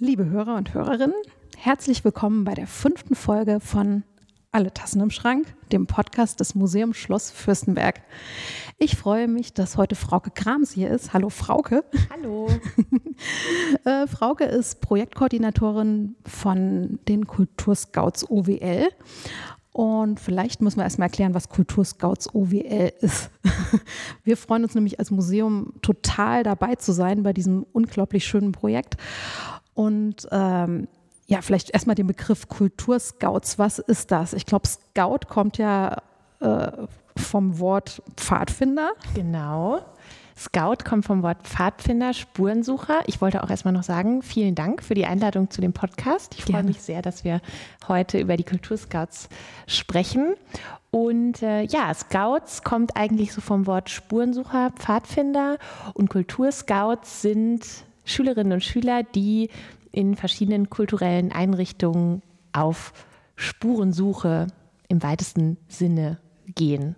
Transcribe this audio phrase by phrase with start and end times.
[0.00, 1.16] Liebe Hörer und Hörerinnen,
[1.56, 4.04] herzlich willkommen bei der fünften Folge von
[4.52, 8.00] Alle Tassen im Schrank, dem Podcast des Museums Schloss Fürstenberg.
[8.78, 11.14] Ich freue mich, dass heute Frauke Krams hier ist.
[11.14, 11.82] Hallo Frauke.
[12.10, 12.48] Hallo.
[13.84, 18.90] äh, Frauke ist Projektkoordinatorin von den Kulturscouts OWL
[19.72, 23.30] und vielleicht müssen wir erstmal erklären, was Kulturscouts OWL ist.
[24.24, 28.96] Wir freuen uns nämlich als Museum total dabei zu sein bei diesem unglaublich schönen Projekt.
[29.78, 30.88] Und ähm,
[31.28, 33.60] ja, vielleicht erstmal den Begriff Kulturscouts.
[33.60, 34.32] Was ist das?
[34.32, 35.98] Ich glaube, Scout kommt ja
[36.40, 36.72] äh,
[37.16, 38.90] vom Wort Pfadfinder.
[39.14, 39.78] Genau.
[40.36, 43.02] Scout kommt vom Wort Pfadfinder, Spurensucher.
[43.06, 46.34] Ich wollte auch erstmal noch sagen, vielen Dank für die Einladung zu dem Podcast.
[46.36, 47.40] Ich freue mich sehr, dass wir
[47.86, 49.28] heute über die Kulturscouts
[49.68, 50.34] sprechen.
[50.90, 55.56] Und äh, ja, Scouts kommt eigentlich so vom Wort Spurensucher, Pfadfinder
[55.94, 57.64] und Kulturscouts sind
[58.08, 59.50] Schülerinnen und Schüler, die
[59.92, 62.22] in verschiedenen kulturellen Einrichtungen
[62.52, 62.92] auf
[63.36, 64.48] Spurensuche
[64.88, 66.18] im weitesten Sinne
[66.54, 66.96] gehen.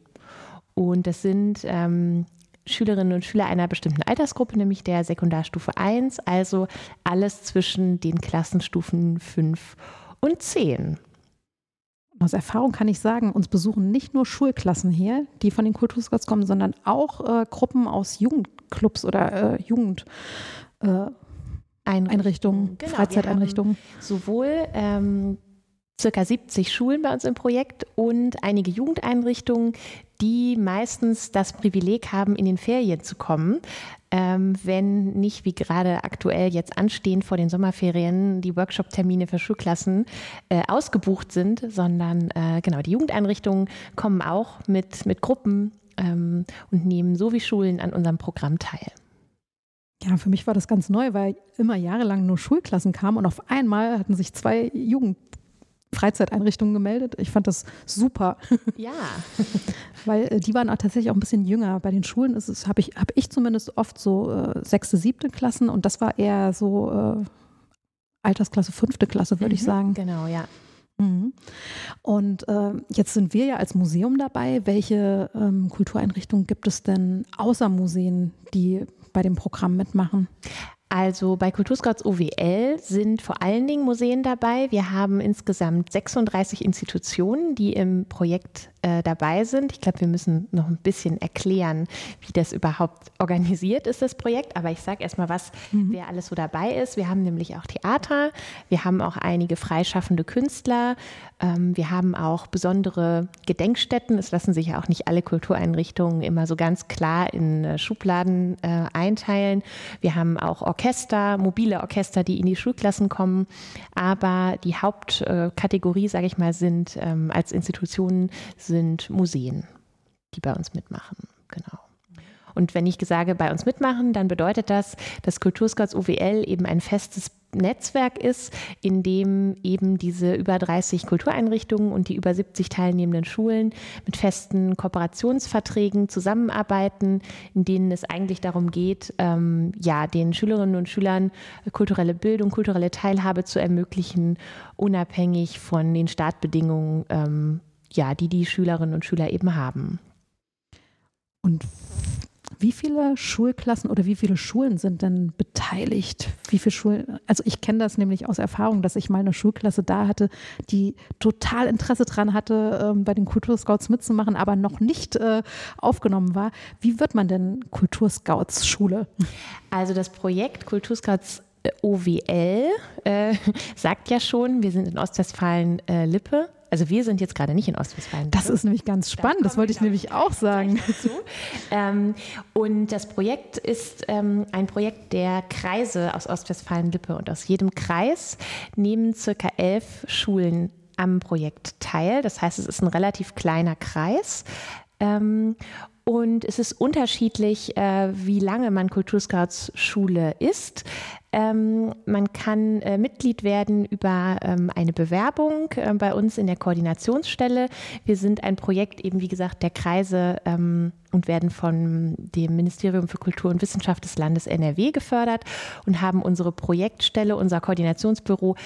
[0.75, 2.27] Und das sind ähm,
[2.67, 6.69] Schülerinnen und Schüler einer bestimmten Altersgruppe, nämlich der Sekundarstufe 1, also
[7.05, 9.77] alles zwischen den Klassenstufen 5
[10.21, 10.99] und 10.
[12.21, 16.27] Aus Erfahrung kann ich sagen, uns besuchen nicht nur Schulklassen hier, die von den Kulturscots
[16.27, 20.05] kommen, sondern auch äh, Gruppen aus Jugendclubs oder äh, Jugend.
[20.81, 21.11] Äh,
[21.85, 23.77] Einrichtungen, genau, Freizeiteinrichtungen.
[24.01, 25.39] Sowohl ähm,
[26.01, 29.75] circa 70 Schulen bei uns im Projekt und einige Jugendeinrichtungen,
[30.21, 33.61] die meistens das Privileg haben, in den Ferien zu kommen.
[34.11, 40.05] Ähm, wenn nicht wie gerade aktuell jetzt anstehen vor den Sommerferien die Workshop-Termine für Schulklassen
[40.49, 46.87] äh, ausgebucht sind, sondern äh, genau die Jugendeinrichtungen kommen auch mit, mit Gruppen ähm, und
[46.87, 48.91] nehmen so wie Schulen an unserem Programm teil.
[50.03, 53.51] Ja, für mich war das ganz neu, weil immer jahrelang nur Schulklassen kamen und auf
[53.51, 55.19] einmal hatten sich zwei Jugend
[55.93, 57.17] Freizeiteinrichtungen gemeldet.
[57.19, 58.37] Ich fand das super.
[58.77, 58.93] Ja.
[60.05, 61.81] Weil äh, die waren auch tatsächlich auch ein bisschen jünger.
[61.81, 65.29] Bei den Schulen ist es, habe ich, hab ich zumindest oft so äh, sechste, siebte
[65.29, 67.25] Klassen und das war eher so äh,
[68.23, 69.95] Altersklasse, fünfte Klasse, würde mhm, ich sagen.
[69.95, 70.45] Genau, ja.
[71.01, 71.33] Mhm.
[72.03, 74.61] Und äh, jetzt sind wir ja als Museum dabei.
[74.65, 80.29] Welche ähm, Kultureinrichtungen gibt es denn außer Museen, die bei dem Programm mitmachen?
[80.93, 84.67] Also bei Kulturscouts OWL sind vor allen Dingen Museen dabei.
[84.71, 89.73] Wir haben insgesamt 36 Institutionen, die im Projekt äh, dabei sind.
[89.73, 91.87] Ich glaube, wir müssen noch ein bisschen erklären,
[92.27, 94.57] wie das überhaupt organisiert ist, das Projekt.
[94.57, 95.93] Aber ich sage erstmal, was, mhm.
[95.93, 96.97] wer alles so dabei ist.
[96.97, 98.31] Wir haben nämlich auch Theater,
[98.69, 100.97] wir haben auch einige freischaffende Künstler,
[101.41, 104.19] ähm, wir haben auch besondere Gedenkstätten.
[104.19, 108.57] Es lassen sich ja auch nicht alle Kultureinrichtungen immer so ganz klar in äh, Schubladen
[108.63, 109.63] äh, einteilen.
[110.01, 110.80] Wir haben auch Orchester,
[111.39, 113.47] mobile Orchester, die in die Schulklassen kommen.
[113.95, 119.67] Aber die Hauptkategorie, sage ich mal, sind ähm, als Institutionen sind Museen,
[120.35, 121.17] die bei uns mitmachen.
[121.49, 121.79] Genau.
[122.55, 126.81] Und wenn ich sage, bei uns mitmachen, dann bedeutet das, dass Kulturscouts OWL eben ein
[126.81, 133.25] festes Netzwerk ist, in dem eben diese über 30 Kultureinrichtungen und die über 70 teilnehmenden
[133.25, 133.73] Schulen
[134.07, 137.23] mit festen Kooperationsverträgen zusammenarbeiten,
[137.55, 141.31] in denen es eigentlich darum geht, ähm, ja, den Schülerinnen und Schülern
[141.73, 144.39] kulturelle Bildung, kulturelle Teilhabe zu ermöglichen,
[144.77, 147.61] unabhängig von den Startbedingungen, ähm,
[147.93, 149.99] ja, die die Schülerinnen und Schüler eben haben.
[151.43, 151.65] Und
[152.61, 156.29] wie viele Schulklassen oder wie viele Schulen sind denn beteiligt?
[156.51, 157.19] Wie viele Schulen?
[157.27, 160.29] Also ich kenne das nämlich aus Erfahrung, dass ich mal eine Schulklasse da hatte,
[160.69, 165.43] die total Interesse daran hatte, ähm, bei den Kulturscouts mitzumachen, aber noch nicht äh,
[165.79, 166.53] aufgenommen war.
[166.81, 169.07] Wie wird man denn Kulturscouts Schule?
[169.71, 172.69] Also das Projekt Kulturscouts äh, OWL
[173.05, 173.35] äh,
[173.75, 178.31] sagt ja schon, wir sind in Ostwestfalen-Lippe also wir sind jetzt gerade nicht in Ostwestfalen.
[178.31, 180.81] Das ist nämlich ganz spannend, das wollte ich nämlich auch sagen.
[181.73, 182.15] Ähm,
[182.53, 188.39] und das Projekt ist ähm, ein Projekt der Kreise aus Ostwestfalen-Lippe und aus jedem Kreis
[188.77, 192.23] nehmen circa elf Schulen am Projekt teil.
[192.23, 194.45] Das heißt, es ist ein relativ kleiner Kreis.
[195.01, 195.57] Ähm,
[196.05, 200.85] und es ist unterschiedlich, äh, wie lange man Kulturscouts Schule ist.
[201.31, 206.57] Ähm, man kann äh, Mitglied werden über ähm, eine Bewerbung äh, bei uns in der
[206.57, 207.69] Koordinationsstelle.
[208.05, 213.07] Wir sind ein Projekt eben, wie gesagt, der Kreise ähm, und werden von dem Ministerium
[213.07, 215.45] für Kultur und Wissenschaft des Landes NRW gefördert
[215.87, 218.57] und haben unsere Projektstelle, unser Koordinationsbüro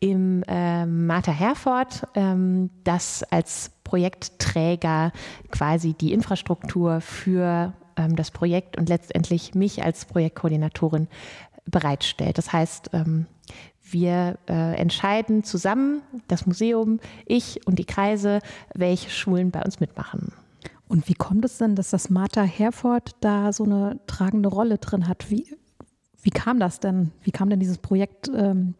[0.00, 5.12] im äh, Martha Herford, ähm, das als Projektträger
[5.52, 11.06] quasi die Infrastruktur für ähm, das Projekt und letztendlich mich als Projektkoordinatorin
[11.66, 12.36] bereitstellt.
[12.36, 13.26] Das heißt, ähm,
[13.84, 18.40] wir äh, entscheiden zusammen, das Museum, ich und die Kreise,
[18.74, 20.32] welche Schulen bei uns mitmachen.
[20.88, 25.06] Und wie kommt es denn, dass das Martha Herford da so eine tragende Rolle drin
[25.06, 25.30] hat?
[25.30, 25.56] Wie,
[26.20, 27.12] wie kam das denn?
[27.22, 28.74] Wie kam denn dieses Projekt ähm,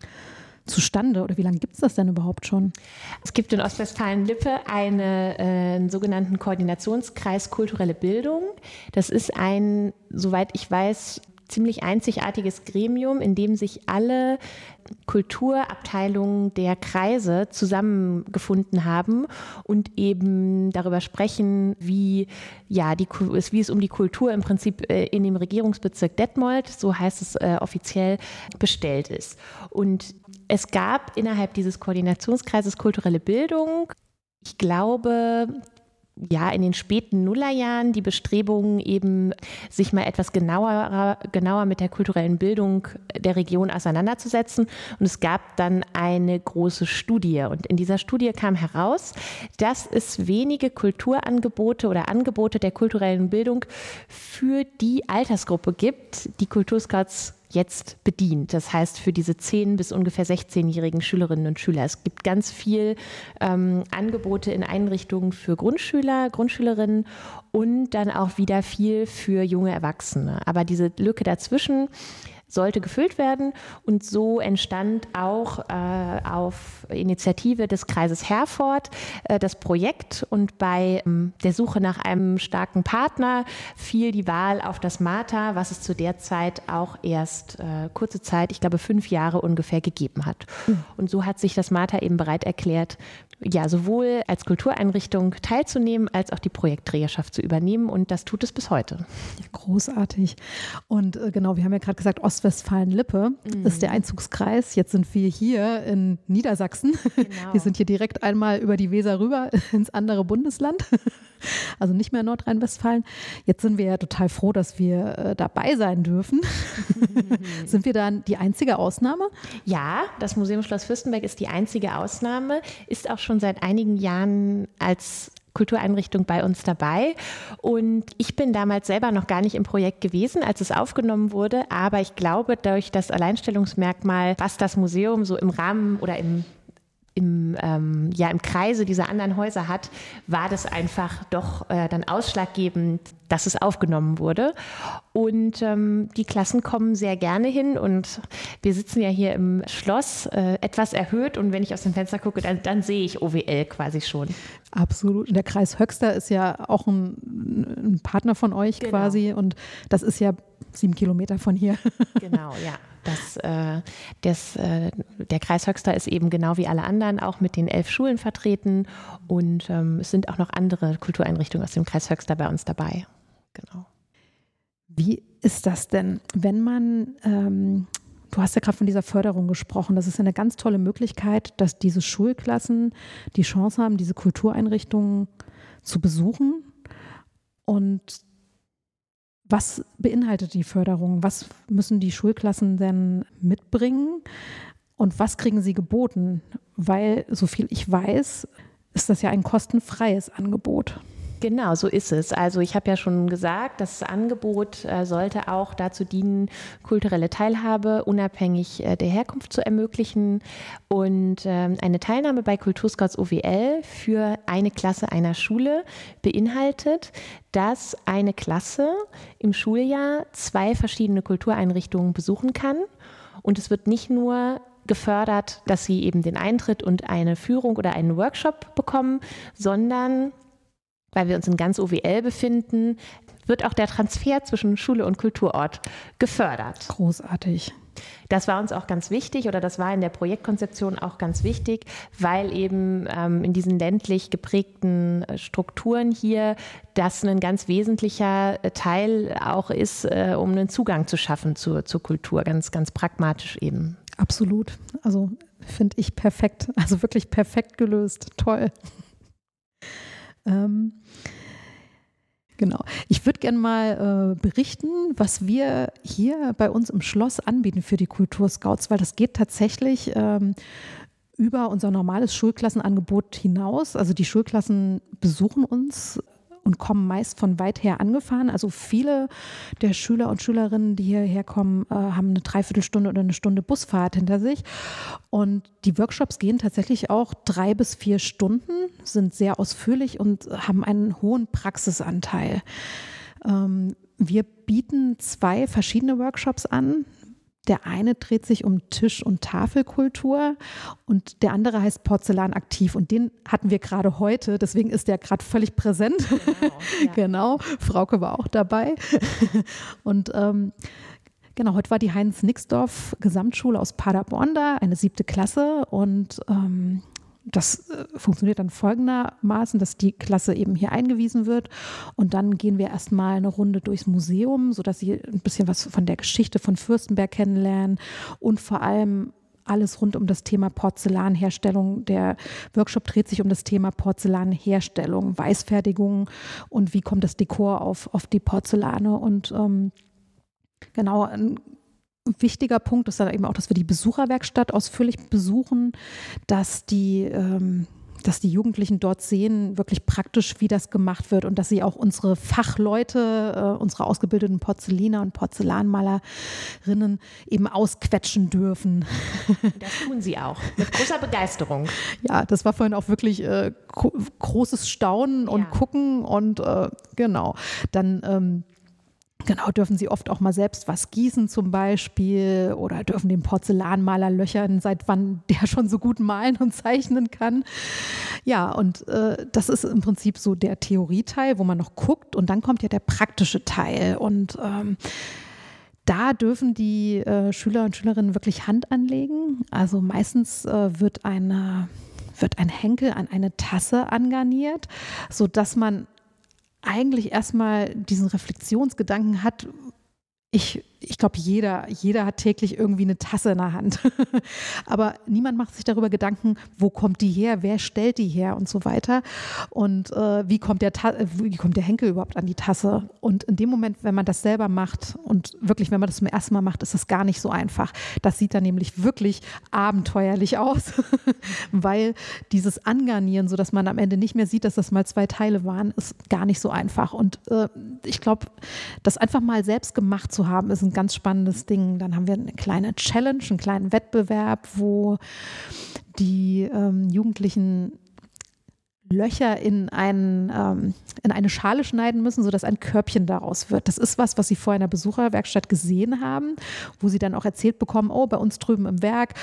[0.66, 2.72] zustande oder wie lange gibt es das denn überhaupt schon?
[3.22, 8.42] Es gibt in Ostwestfalen-Lippe eine, äh, einen sogenannten Koordinationskreis kulturelle Bildung.
[8.92, 14.38] Das ist ein, soweit ich weiß, ziemlich einzigartiges Gremium, in dem sich alle
[15.06, 19.26] Kulturabteilungen der Kreise zusammengefunden haben
[19.62, 22.26] und eben darüber sprechen, wie,
[22.68, 26.94] ja, die, wie es um die Kultur im Prinzip äh, in dem Regierungsbezirk Detmold, so
[26.94, 28.18] heißt es äh, offiziell,
[28.58, 29.38] bestellt ist.
[29.70, 30.14] Und
[30.48, 33.92] es gab innerhalb dieses Koordinationskreises kulturelle Bildung,
[34.44, 35.48] ich glaube,
[36.30, 39.32] ja, in den späten Nullerjahren die Bestrebungen eben,
[39.68, 42.86] sich mal etwas genauer, genauer mit der kulturellen Bildung
[43.18, 44.68] der Region auseinanderzusetzen.
[45.00, 47.42] Und es gab dann eine große Studie.
[47.42, 49.12] Und in dieser Studie kam heraus,
[49.56, 53.64] dass es wenige Kulturangebote oder Angebote der kulturellen Bildung
[54.06, 58.52] für die Altersgruppe gibt, die Kulturscouts jetzt bedient.
[58.52, 61.84] Das heißt für diese 10 bis ungefähr 16-jährigen Schülerinnen und Schüler.
[61.84, 62.96] Es gibt ganz viel
[63.40, 67.06] ähm, Angebote in Einrichtungen für Grundschüler, Grundschülerinnen
[67.52, 70.46] und dann auch wieder viel für junge Erwachsene.
[70.46, 71.88] Aber diese Lücke dazwischen
[72.54, 73.52] sollte gefüllt werden.
[73.84, 78.90] Und so entstand auch äh, auf Initiative des Kreises Herford
[79.24, 80.26] äh, das Projekt.
[80.30, 83.44] Und bei ähm, der Suche nach einem starken Partner
[83.76, 88.20] fiel die Wahl auf das Martha, was es zu der Zeit auch erst äh, kurze
[88.20, 90.46] Zeit, ich glaube fünf Jahre ungefähr gegeben hat.
[90.96, 92.98] Und so hat sich das Martha eben bereit erklärt,
[93.40, 97.88] ja, sowohl als Kultureinrichtung teilzunehmen, als auch die Projektträgerschaft zu übernehmen.
[97.88, 99.06] Und das tut es bis heute.
[99.52, 100.36] großartig.
[100.88, 103.66] Und äh, genau, wir haben ja gerade gesagt, Ostwestfalen-Lippe mhm.
[103.66, 104.74] ist der Einzugskreis.
[104.74, 106.92] Jetzt sind wir hier in Niedersachsen.
[107.16, 107.52] Genau.
[107.52, 110.84] Wir sind hier direkt einmal über die Weser rüber ins andere Bundesland
[111.78, 113.04] also nicht mehr Nordrhein-Westfalen.
[113.46, 116.40] Jetzt sind wir ja total froh, dass wir äh, dabei sein dürfen.
[117.66, 119.28] sind wir dann die einzige Ausnahme?
[119.64, 124.68] Ja, das Museum Schloss Fürstenberg ist die einzige Ausnahme, ist auch schon seit einigen Jahren
[124.78, 127.14] als Kultureinrichtung bei uns dabei.
[127.58, 131.64] Und ich bin damals selber noch gar nicht im Projekt gewesen, als es aufgenommen wurde.
[131.70, 136.44] Aber ich glaube, durch das Alleinstellungsmerkmal, was das Museum so im Rahmen oder im
[137.14, 139.90] im, ähm, ja, im Kreise dieser anderen Häuser hat,
[140.26, 144.52] war das einfach doch äh, dann ausschlaggebend, dass es aufgenommen wurde.
[145.12, 148.20] Und ähm, die Klassen kommen sehr gerne hin und
[148.62, 152.18] wir sitzen ja hier im Schloss äh, etwas erhöht und wenn ich aus dem Fenster
[152.18, 154.28] gucke, dann, dann sehe ich OWL quasi schon.
[154.72, 155.28] Absolut.
[155.28, 157.16] Und der Kreis Höxter ist ja auch ein,
[157.76, 158.90] ein Partner von euch genau.
[158.90, 159.54] quasi und
[159.88, 160.32] das ist ja
[160.72, 161.76] sieben Kilometer von hier.
[162.20, 162.74] Genau, ja.
[163.04, 163.82] Das, äh,
[164.22, 164.90] das, äh,
[165.30, 168.86] der Kreis Höxter ist eben genau wie alle anderen auch mit den elf Schulen vertreten
[169.26, 173.06] und ähm, es sind auch noch andere Kultureinrichtungen aus dem Kreis Höxter bei uns dabei.
[173.52, 173.84] Genau.
[174.88, 177.86] Wie ist das denn, wenn man, ähm,
[178.30, 181.78] du hast ja gerade von dieser Förderung gesprochen, das ist eine ganz tolle Möglichkeit, dass
[181.78, 182.94] diese Schulklassen
[183.36, 185.28] die Chance haben, diese Kultureinrichtungen
[185.82, 186.64] zu besuchen
[187.66, 188.24] und
[189.48, 191.22] was beinhaltet die Förderung?
[191.22, 194.22] Was müssen die Schulklassen denn mitbringen?
[194.96, 196.42] Und was kriegen sie geboten?
[196.76, 198.48] Weil, so viel ich weiß,
[198.94, 201.00] ist das ja ein kostenfreies Angebot.
[201.44, 202.32] Genau, so ist es.
[202.32, 206.48] Also ich habe ja schon gesagt, das Angebot äh, sollte auch dazu dienen,
[206.82, 210.40] kulturelle Teilhabe unabhängig äh, der Herkunft zu ermöglichen
[210.88, 215.84] und äh, eine Teilnahme bei Kulturscouts OWL für eine Klasse einer Schule
[216.22, 217.12] beinhaltet,
[217.52, 218.88] dass eine Klasse
[219.38, 222.78] im Schuljahr zwei verschiedene Kultureinrichtungen besuchen kann
[223.42, 227.94] und es wird nicht nur gefördert, dass sie eben den Eintritt und eine Führung oder
[227.94, 229.20] einen Workshop bekommen,
[229.52, 230.32] sondern
[231.14, 232.98] weil wir uns in ganz OWL befinden,
[233.46, 235.80] wird auch der Transfer zwischen Schule und Kulturort
[236.18, 236.86] gefördert.
[236.88, 237.72] Großartig.
[238.28, 241.84] Das war uns auch ganz wichtig oder das war in der Projektkonzeption auch ganz wichtig,
[242.18, 246.56] weil eben ähm, in diesen ländlich geprägten äh, Strukturen hier
[246.94, 251.84] das ein ganz wesentlicher äh, Teil auch ist, äh, um einen Zugang zu schaffen zur,
[251.84, 253.96] zur Kultur, ganz, ganz pragmatisch eben.
[254.16, 254.78] Absolut.
[255.02, 255.30] Also
[255.60, 258.32] finde ich perfekt, also wirklich perfekt gelöst.
[258.36, 258.70] Toll.
[260.46, 260.92] Ähm,
[262.56, 262.84] genau.
[263.08, 267.96] Ich würde gerne mal äh, berichten, was wir hier bei uns im Schloss anbieten für
[267.96, 270.54] die Kulturscouts, weil das geht tatsächlich ähm,
[271.36, 273.96] über unser normales Schulklassenangebot hinaus.
[273.96, 276.20] Also die Schulklassen besuchen uns
[276.64, 278.50] und kommen meist von weit her angefahren.
[278.50, 279.28] Also viele
[279.82, 284.16] der Schüler und Schülerinnen, die hierher kommen, äh, haben eine Dreiviertelstunde oder eine Stunde Busfahrt
[284.16, 284.64] hinter sich.
[285.30, 288.72] Und die Workshops gehen tatsächlich auch drei bis vier Stunden,
[289.04, 292.62] sind sehr ausführlich und haben einen hohen Praxisanteil.
[293.44, 297.04] Ähm, wir bieten zwei verschiedene Workshops an.
[297.68, 300.56] Der eine dreht sich um Tisch- und Tafelkultur
[301.06, 302.94] und der andere heißt Porzellan aktiv.
[302.94, 306.28] Und den hatten wir gerade heute, deswegen ist der gerade völlig präsent.
[306.28, 307.12] Genau, ja.
[307.14, 308.94] genau, Frauke war auch dabei.
[310.02, 310.72] Und ähm,
[311.54, 315.84] genau, heute war die Heinz Nixdorf Gesamtschule aus Paderborn da, eine siebte Klasse.
[315.90, 317.02] Und ähm,
[317.44, 321.68] das äh, funktioniert dann folgendermaßen, dass die Klasse eben hier eingewiesen wird
[322.16, 326.06] und dann gehen wir erstmal eine Runde durchs Museum, sodass sie ein bisschen was von
[326.06, 327.98] der Geschichte von Fürstenberg kennenlernen
[328.38, 329.32] und vor allem
[329.66, 332.04] alles rund um das Thema Porzellanherstellung.
[332.04, 332.36] Der
[332.74, 336.28] Workshop dreht sich um das Thema Porzellanherstellung, Weißfertigung
[336.68, 339.90] und wie kommt das Dekor auf, auf die Porzellane und ähm,
[340.92, 341.58] Genau, ein
[342.38, 345.92] wichtiger Punkt ist dann eben auch, dass wir die Besucherwerkstatt ausführlich besuchen,
[346.46, 347.86] dass die ähm,
[348.24, 351.94] dass die Jugendlichen dort sehen, wirklich praktisch, wie das gemacht wird und dass sie auch
[351.94, 359.04] unsere Fachleute, äh, unsere ausgebildeten Porzelliner und Porzellanmalerinnen eben ausquetschen dürfen.
[359.78, 361.86] Das tun sie auch mit großer Begeisterung.
[362.22, 363.72] Ja, das war vorhin auch wirklich äh,
[364.38, 365.66] großes Staunen und ja.
[365.66, 367.54] Gucken und äh, genau.
[367.92, 368.64] Dann ähm,
[369.46, 374.30] Genau, dürfen sie oft auch mal selbst was gießen zum Beispiel oder dürfen den Porzellanmaler
[374.30, 377.64] löchern, seit wann der schon so gut malen und zeichnen kann.
[378.44, 382.48] Ja, und äh, das ist im Prinzip so der Theorieteil, wo man noch guckt und
[382.48, 384.96] dann kommt ja der praktische Teil und ähm,
[386.06, 389.64] da dürfen die äh, Schüler und Schülerinnen wirklich Hand anlegen.
[389.70, 391.88] Also meistens äh, wird eine
[392.38, 394.88] wird ein Henkel an eine Tasse angarniert,
[395.30, 396.08] sodass man
[396.86, 399.66] eigentlich erstmal diesen Reflexionsgedanken hat,
[400.50, 404.00] ich, ich glaube, jeder, jeder hat täglich irgendwie eine Tasse in der Hand.
[404.86, 408.68] Aber niemand macht sich darüber Gedanken, wo kommt die her, wer stellt die her und
[408.68, 409.22] so weiter.
[409.70, 410.92] Und äh, wie, kommt der
[411.34, 413.08] wie kommt der Henkel überhaupt an die Tasse?
[413.20, 416.26] Und in dem Moment, wenn man das selber macht und wirklich, wenn man das zum
[416.26, 417.92] ersten Mal macht, ist das gar nicht so einfach.
[418.22, 420.92] Das sieht dann nämlich wirklich abenteuerlich aus,
[421.72, 422.14] weil
[422.52, 425.92] dieses Angarnieren, sodass man am Ende nicht mehr sieht, dass das mal zwei Teile waren,
[425.96, 427.12] ist gar nicht so einfach.
[427.12, 427.68] Und äh,
[428.04, 428.46] ich glaube,
[429.02, 431.98] das einfach mal selbst gemacht zu haben, ist ein ganz spannendes Ding.
[431.98, 435.18] Dann haben wir eine kleine Challenge, einen kleinen Wettbewerb, wo
[436.18, 437.92] die ähm, Jugendlichen
[439.10, 443.86] Löcher in, ein, ähm, in eine Schale schneiden müssen, sodass ein Körbchen daraus wird.
[443.86, 446.56] Das ist was, was sie vorher in der Besucherwerkstatt gesehen haben,
[447.00, 449.34] wo sie dann auch erzählt bekommen, oh, bei uns drüben im Werk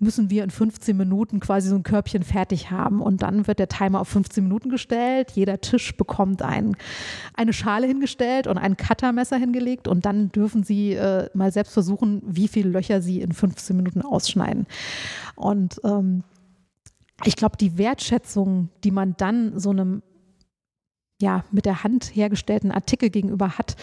[0.00, 3.00] müssen wir in 15 Minuten quasi so ein Körbchen fertig haben.
[3.00, 5.32] Und dann wird der Timer auf 15 Minuten gestellt.
[5.32, 6.76] Jeder Tisch bekommt ein,
[7.34, 9.86] eine Schale hingestellt und ein Cuttermesser hingelegt.
[9.86, 14.02] Und dann dürfen sie äh, mal selbst versuchen, wie viele Löcher sie in 15 Minuten
[14.02, 14.66] ausschneiden.
[15.36, 16.24] Und ähm,
[17.24, 20.02] ich glaube, die Wertschätzung, die man dann so einem
[21.20, 23.76] ja, mit der Hand hergestellten Artikel gegenüber hat,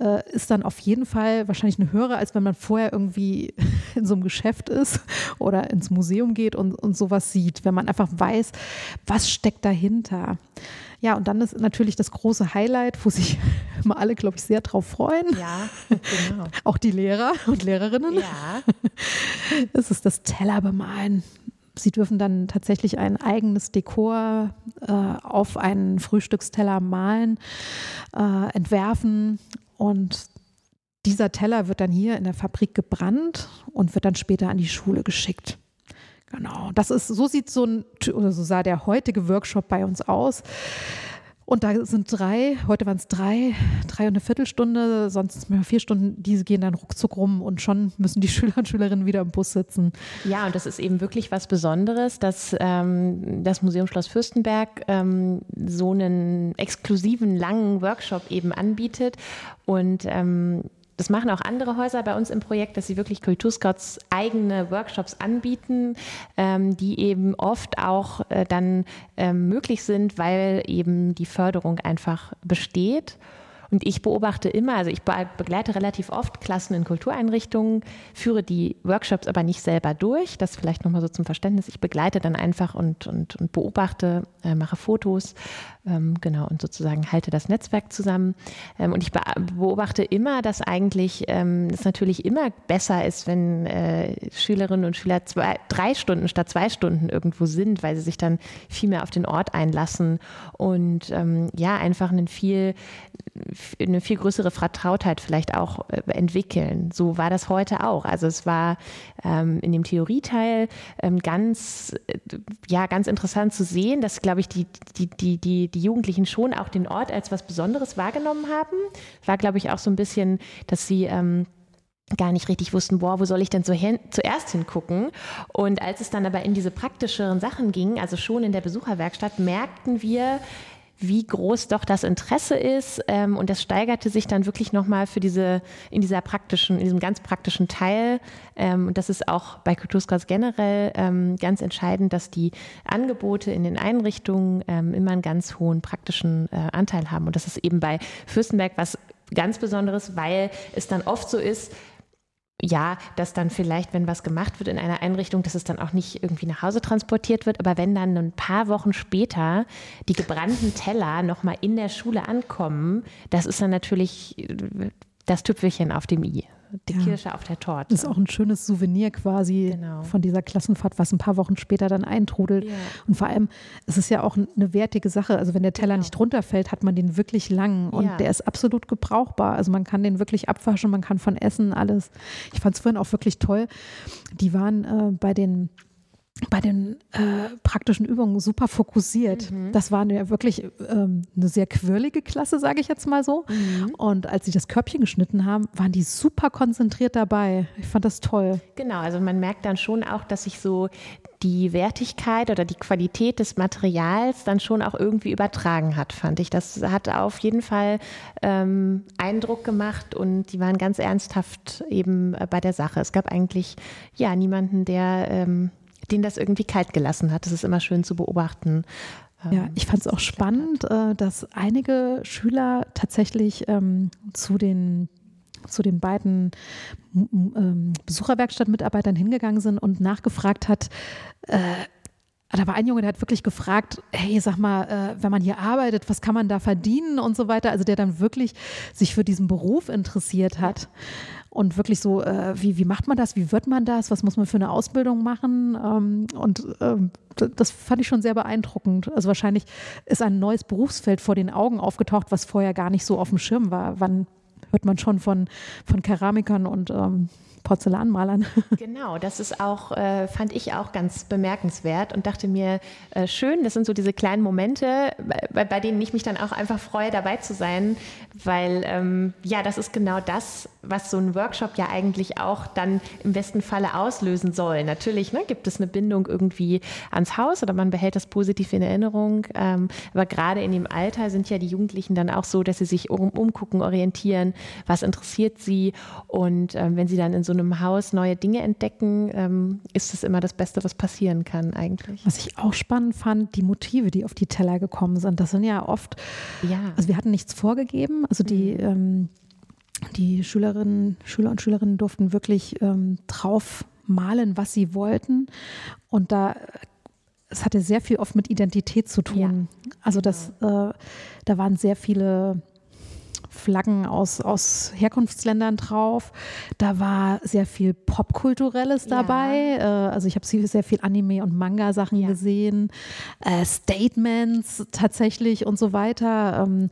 [0.00, 3.54] äh, ist dann auf jeden Fall wahrscheinlich eine höhere, als wenn man vorher irgendwie
[3.94, 5.00] in so einem Geschäft ist
[5.38, 8.52] oder ins Museum geht und, und sowas sieht, wenn man einfach weiß,
[9.06, 10.36] was steckt dahinter.
[11.02, 13.38] Ja, und dann ist natürlich das große Highlight, wo sich
[13.84, 15.26] immer alle, glaube ich, sehr drauf freuen.
[15.38, 15.68] Ja,
[16.28, 16.44] genau.
[16.64, 18.14] Auch die Lehrer und Lehrerinnen.
[18.14, 18.62] Ja.
[19.72, 21.22] Es ist das Teller bemalen.
[21.82, 27.38] Sie dürfen dann tatsächlich ein eigenes Dekor äh, auf einen Frühstücksteller malen,
[28.16, 29.38] äh, entwerfen
[29.76, 30.28] und
[31.06, 34.68] dieser Teller wird dann hier in der Fabrik gebrannt und wird dann später an die
[34.68, 35.58] Schule geschickt.
[36.26, 40.00] Genau, das ist, so sieht so ein, oder so sah der heutige Workshop bei uns
[40.02, 40.42] aus.
[41.50, 43.56] Und da sind drei, heute waren es drei,
[43.88, 47.92] drei und eine Viertelstunde, sonst mehr vier Stunden, die gehen dann ruckzuck rum und schon
[47.98, 49.92] müssen die Schüler und Schülerinnen wieder im Bus sitzen.
[50.24, 55.40] Ja, und das ist eben wirklich was Besonderes, dass ähm, das Museum Schloss Fürstenberg ähm,
[55.66, 59.16] so einen exklusiven, langen Workshop eben anbietet.
[59.66, 60.62] Und ähm,
[61.00, 65.16] das machen auch andere Häuser bei uns im Projekt, dass sie wirklich Kulturscouts eigene Workshops
[65.18, 65.96] anbieten,
[66.36, 68.84] ähm, die eben oft auch äh, dann
[69.16, 73.16] ähm, möglich sind, weil eben die Förderung einfach besteht.
[73.70, 77.82] Und ich beobachte immer, also ich begleite relativ oft Klassen in Kultureinrichtungen,
[78.14, 80.38] führe die Workshops aber nicht selber durch.
[80.38, 81.68] Das vielleicht nochmal so zum Verständnis.
[81.68, 85.34] Ich begleite dann einfach und, und, und beobachte, äh, mache Fotos,
[85.86, 88.34] ähm, genau, und sozusagen halte das Netzwerk zusammen.
[88.78, 94.14] Ähm, und ich beobachte immer, dass eigentlich ähm, es natürlich immer besser ist, wenn äh,
[94.32, 98.38] Schülerinnen und Schüler zwei, drei Stunden statt zwei Stunden irgendwo sind, weil sie sich dann
[98.68, 100.18] viel mehr auf den Ort einlassen
[100.52, 102.74] und ähm, ja, einfach einen viel,
[103.80, 106.90] eine viel größere Vertrautheit vielleicht auch äh, entwickeln.
[106.92, 108.04] So war das heute auch.
[108.04, 108.76] Also es war
[109.24, 110.68] ähm, in dem Theorieteil
[111.02, 112.18] ähm, ganz, äh,
[112.68, 116.54] ja, ganz interessant zu sehen, dass, glaube ich, die, die, die, die, die Jugendlichen schon
[116.54, 118.76] auch den Ort als was Besonderes wahrgenommen haben.
[119.24, 121.46] War, glaube ich, auch so ein bisschen, dass sie ähm,
[122.16, 125.10] gar nicht richtig wussten, boah, wo soll ich denn so hin, zuerst hingucken?
[125.52, 129.38] Und als es dann aber in diese praktischeren Sachen ging, also schon in der Besucherwerkstatt,
[129.38, 130.40] merkten wir,
[131.00, 133.02] wie groß doch das Interesse ist.
[133.08, 137.00] Ähm, und das steigerte sich dann wirklich nochmal für diese, in dieser praktischen, in diesem
[137.00, 138.20] ganz praktischen Teil.
[138.54, 142.52] Ähm, und das ist auch bei Kulturscouts generell ähm, ganz entscheidend, dass die
[142.84, 147.26] Angebote in den Einrichtungen ähm, immer einen ganz hohen praktischen äh, Anteil haben.
[147.26, 148.98] Und das ist eben bei Fürstenberg was
[149.34, 151.72] ganz Besonderes, weil es dann oft so ist,
[152.62, 155.92] ja, dass dann vielleicht, wenn was gemacht wird in einer Einrichtung, dass es dann auch
[155.92, 157.60] nicht irgendwie nach Hause transportiert wird.
[157.60, 159.66] Aber wenn dann ein paar Wochen später
[160.08, 164.36] die gebrannten Teller nochmal in der Schule ankommen, das ist dann natürlich
[165.26, 166.44] das Tüpfelchen auf dem i
[166.88, 167.00] die ja.
[167.00, 167.86] Kirsche auf der Torte.
[167.90, 170.02] Das ist auch ein schönes Souvenir quasi genau.
[170.02, 172.64] von dieser Klassenfahrt, was ein paar Wochen später dann eintrudelt.
[172.64, 172.72] Ja.
[173.06, 173.48] Und vor allem,
[173.86, 175.38] es ist ja auch eine wertige Sache.
[175.38, 176.02] Also wenn der Teller genau.
[176.02, 178.16] nicht runterfällt, hat man den wirklich lang und ja.
[178.16, 179.54] der ist absolut gebrauchbar.
[179.56, 182.10] Also man kann den wirklich abwaschen, man kann von essen, alles.
[182.52, 183.66] Ich fand es vorhin auch wirklich toll.
[184.40, 185.70] Die waren äh, bei den
[186.48, 189.50] bei den äh, praktischen Übungen super fokussiert.
[189.50, 189.72] Mhm.
[189.72, 193.44] Das war ja wirklich ähm, eine sehr quirlige Klasse, sage ich jetzt mal so.
[193.48, 193.94] Mhm.
[193.96, 197.66] Und als sie das Körbchen geschnitten haben, waren die super konzentriert dabei.
[197.76, 198.60] Ich fand das toll.
[198.76, 200.88] Genau, also man merkt dann schon auch, dass sich so
[201.42, 206.50] die Wertigkeit oder die Qualität des Materials dann schon auch irgendwie übertragen hat, fand ich.
[206.50, 207.98] Das hat auf jeden Fall
[208.42, 213.00] ähm, Eindruck gemacht und die waren ganz ernsthaft eben äh, bei der Sache.
[213.00, 213.76] Es gab eigentlich
[214.14, 215.70] ja niemanden, der ähm,
[216.10, 217.46] den das irgendwie kalt gelassen hat.
[217.46, 218.84] Das ist immer schön zu beobachten.
[219.44, 225.08] Ja, ähm, ich fand es auch spannend, äh, dass einige Schüler tatsächlich ähm, zu den
[225.66, 226.52] zu den beiden
[227.14, 230.88] ähm, Besucherwerkstattmitarbeitern hingegangen sind und nachgefragt hat,
[231.48, 231.58] äh,
[232.52, 235.58] da war ein Junge, der hat wirklich gefragt, hey, sag mal, äh, wenn man hier
[235.58, 237.70] arbeitet, was kann man da verdienen und so weiter.
[237.70, 238.54] Also der dann wirklich
[238.92, 240.88] sich für diesen Beruf interessiert hat
[241.50, 244.36] und wirklich so, äh, wie, wie macht man das, wie wird man das, was muss
[244.36, 247.10] man für eine Ausbildung machen ähm, und ähm,
[247.56, 249.10] das fand ich schon sehr beeindruckend.
[249.14, 249.64] Also wahrscheinlich
[250.04, 253.38] ist ein neues Berufsfeld vor den Augen aufgetaucht, was vorher gar nicht so auf dem
[253.38, 253.98] Schirm war.
[253.98, 254.26] Wann
[254.70, 255.48] hört man schon von,
[255.86, 257.28] von Keramikern und ähm,
[257.62, 258.46] Porzellanmalern.
[258.76, 263.62] Genau, das ist auch, äh, fand ich auch ganz bemerkenswert und dachte mir, äh, schön,
[263.62, 265.12] das sind so diese kleinen Momente,
[265.50, 267.96] bei, bei, denen ich mich dann auch einfach freue, dabei zu sein,
[268.44, 273.00] weil ähm, ja, das ist genau das, was so ein Workshop ja eigentlich auch dann
[273.22, 274.84] im besten Falle auslösen soll.
[274.84, 278.82] Natürlich ne, gibt es eine Bindung irgendwie ans Haus oder man behält das positiv in
[278.82, 282.78] Erinnerung, ähm, aber gerade in dem Alter sind ja die Jugendlichen dann auch so, dass
[282.78, 284.54] sie sich um, umgucken, orientieren,
[284.86, 285.92] was interessiert sie
[286.26, 290.24] und ähm, wenn sie dann in so einem Haus neue Dinge entdecken, ähm, ist das
[290.24, 292.24] immer das Beste, was passieren kann eigentlich.
[292.24, 295.40] Was ich auch spannend fand, die Motive, die auf die Teller gekommen sind.
[295.40, 296.16] Das sind ja oft,
[296.62, 296.92] ja.
[296.96, 298.24] also wir hatten nichts vorgegeben.
[298.28, 298.80] Also die, mhm.
[298.80, 299.28] ähm,
[300.16, 305.46] die Schülerinnen, Schüler und Schülerinnen durften wirklich ähm, drauf malen, was sie wollten.
[306.08, 306.56] Und da
[307.50, 309.38] es hatte sehr viel oft mit Identität zu tun.
[309.38, 309.92] Ja.
[310.02, 310.92] Also das, äh,
[311.44, 312.62] da waren sehr viele
[313.50, 316.32] Flaggen aus, aus Herkunftsländern drauf.
[316.78, 319.76] Da war sehr viel Popkulturelles dabei.
[319.78, 320.08] Ja.
[320.08, 322.28] Äh, also ich habe sehr viel Anime- und Manga-Sachen ja.
[322.28, 322.90] gesehen,
[323.40, 326.64] äh, Statements tatsächlich und so weiter.
[326.66, 326.88] Ähm,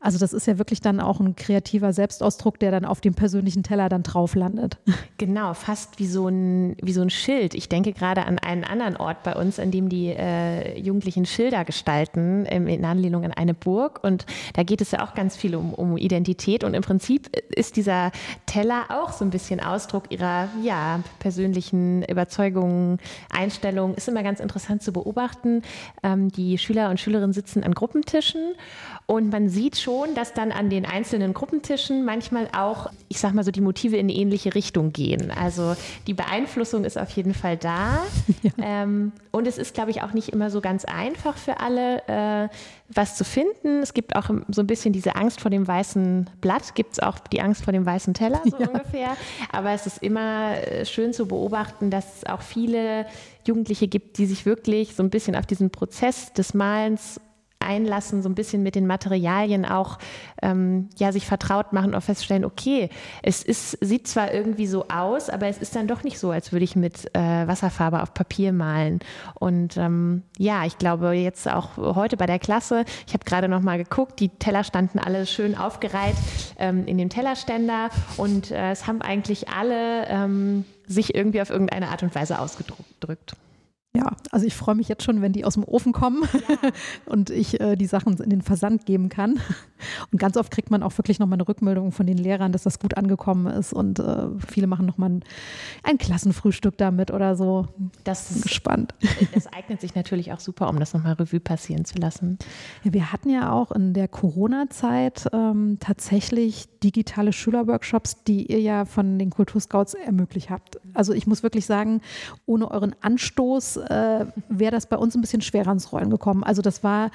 [0.00, 3.62] also das ist ja wirklich dann auch ein kreativer Selbstausdruck, der dann auf dem persönlichen
[3.62, 4.78] Teller dann drauf landet.
[5.18, 7.52] Genau, fast wie so ein, wie so ein Schild.
[7.52, 11.66] Ich denke gerade an einen anderen Ort bei uns, an dem die äh, Jugendlichen Schilder
[11.66, 14.02] gestalten, in Anlehnung an eine Burg.
[14.02, 17.76] Und da geht es ja auch ganz viel um, um Identität und im Prinzip ist
[17.76, 18.12] dieser
[18.46, 22.98] Teller auch so ein bisschen Ausdruck ihrer ja, persönlichen Überzeugungen,
[23.30, 23.96] Einstellungen.
[23.96, 25.62] Ist immer ganz interessant zu beobachten.
[26.02, 28.54] Ähm, die Schüler und Schülerinnen sitzen an Gruppentischen
[29.10, 33.42] und man sieht schon, dass dann an den einzelnen Gruppentischen manchmal auch, ich sag mal
[33.42, 35.32] so, die Motive in eine ähnliche Richtung gehen.
[35.32, 35.74] Also
[36.06, 38.04] die Beeinflussung ist auf jeden Fall da.
[38.42, 38.52] Ja.
[38.62, 42.48] Ähm, und es ist, glaube ich, auch nicht immer so ganz einfach für alle, äh,
[42.88, 43.82] was zu finden.
[43.82, 47.00] Es gibt auch so ein bisschen diese Angst vor dem weißen weißen Blatt gibt es
[47.00, 48.68] auch die Angst vor dem weißen Teller, so ja.
[48.68, 49.16] ungefähr.
[49.52, 53.06] Aber es ist immer äh, schön zu beobachten, dass es auch viele
[53.46, 57.20] Jugendliche gibt, die sich wirklich so ein bisschen auf diesen Prozess des Malens
[57.60, 59.98] einlassen, so ein bisschen mit den Materialien auch
[60.42, 62.88] ähm, ja, sich vertraut machen und feststellen, okay,
[63.22, 66.52] es ist, sieht zwar irgendwie so aus, aber es ist dann doch nicht so, als
[66.52, 69.00] würde ich mit äh, Wasserfarbe auf Papier malen.
[69.34, 73.60] Und ähm, ja, ich glaube jetzt auch heute bei der Klasse, ich habe gerade noch
[73.60, 76.16] mal geguckt, die Teller standen alle schön aufgereiht
[76.58, 81.88] ähm, in dem Tellerständer und äh, es haben eigentlich alle ähm, sich irgendwie auf irgendeine
[81.88, 83.36] Art und Weise ausgedrückt.
[83.92, 86.70] Ja, also ich freue mich jetzt schon, wenn die aus dem Ofen kommen ja.
[87.06, 89.40] und ich äh, die Sachen in den Versand geben kann.
[90.12, 92.78] Und ganz oft kriegt man auch wirklich nochmal eine Rückmeldung von den Lehrern, dass das
[92.78, 93.72] gut angekommen ist.
[93.72, 95.24] Und äh, viele machen nochmal ein,
[95.82, 97.66] ein Klassenfrühstück damit oder so.
[98.04, 98.94] Das ist gespannt.
[99.34, 102.38] Das eignet sich natürlich auch super, um das nochmal Revue passieren zu lassen.
[102.84, 108.84] Ja, wir hatten ja auch in der Corona-Zeit ähm, tatsächlich digitale Schülerworkshops, die ihr ja
[108.84, 110.80] von den Kulturscouts ermöglicht habt.
[110.94, 112.00] Also ich muss wirklich sagen,
[112.46, 116.42] ohne euren Anstoß äh, wäre das bei uns ein bisschen schwerer ins Rollen gekommen.
[116.42, 117.10] Also das war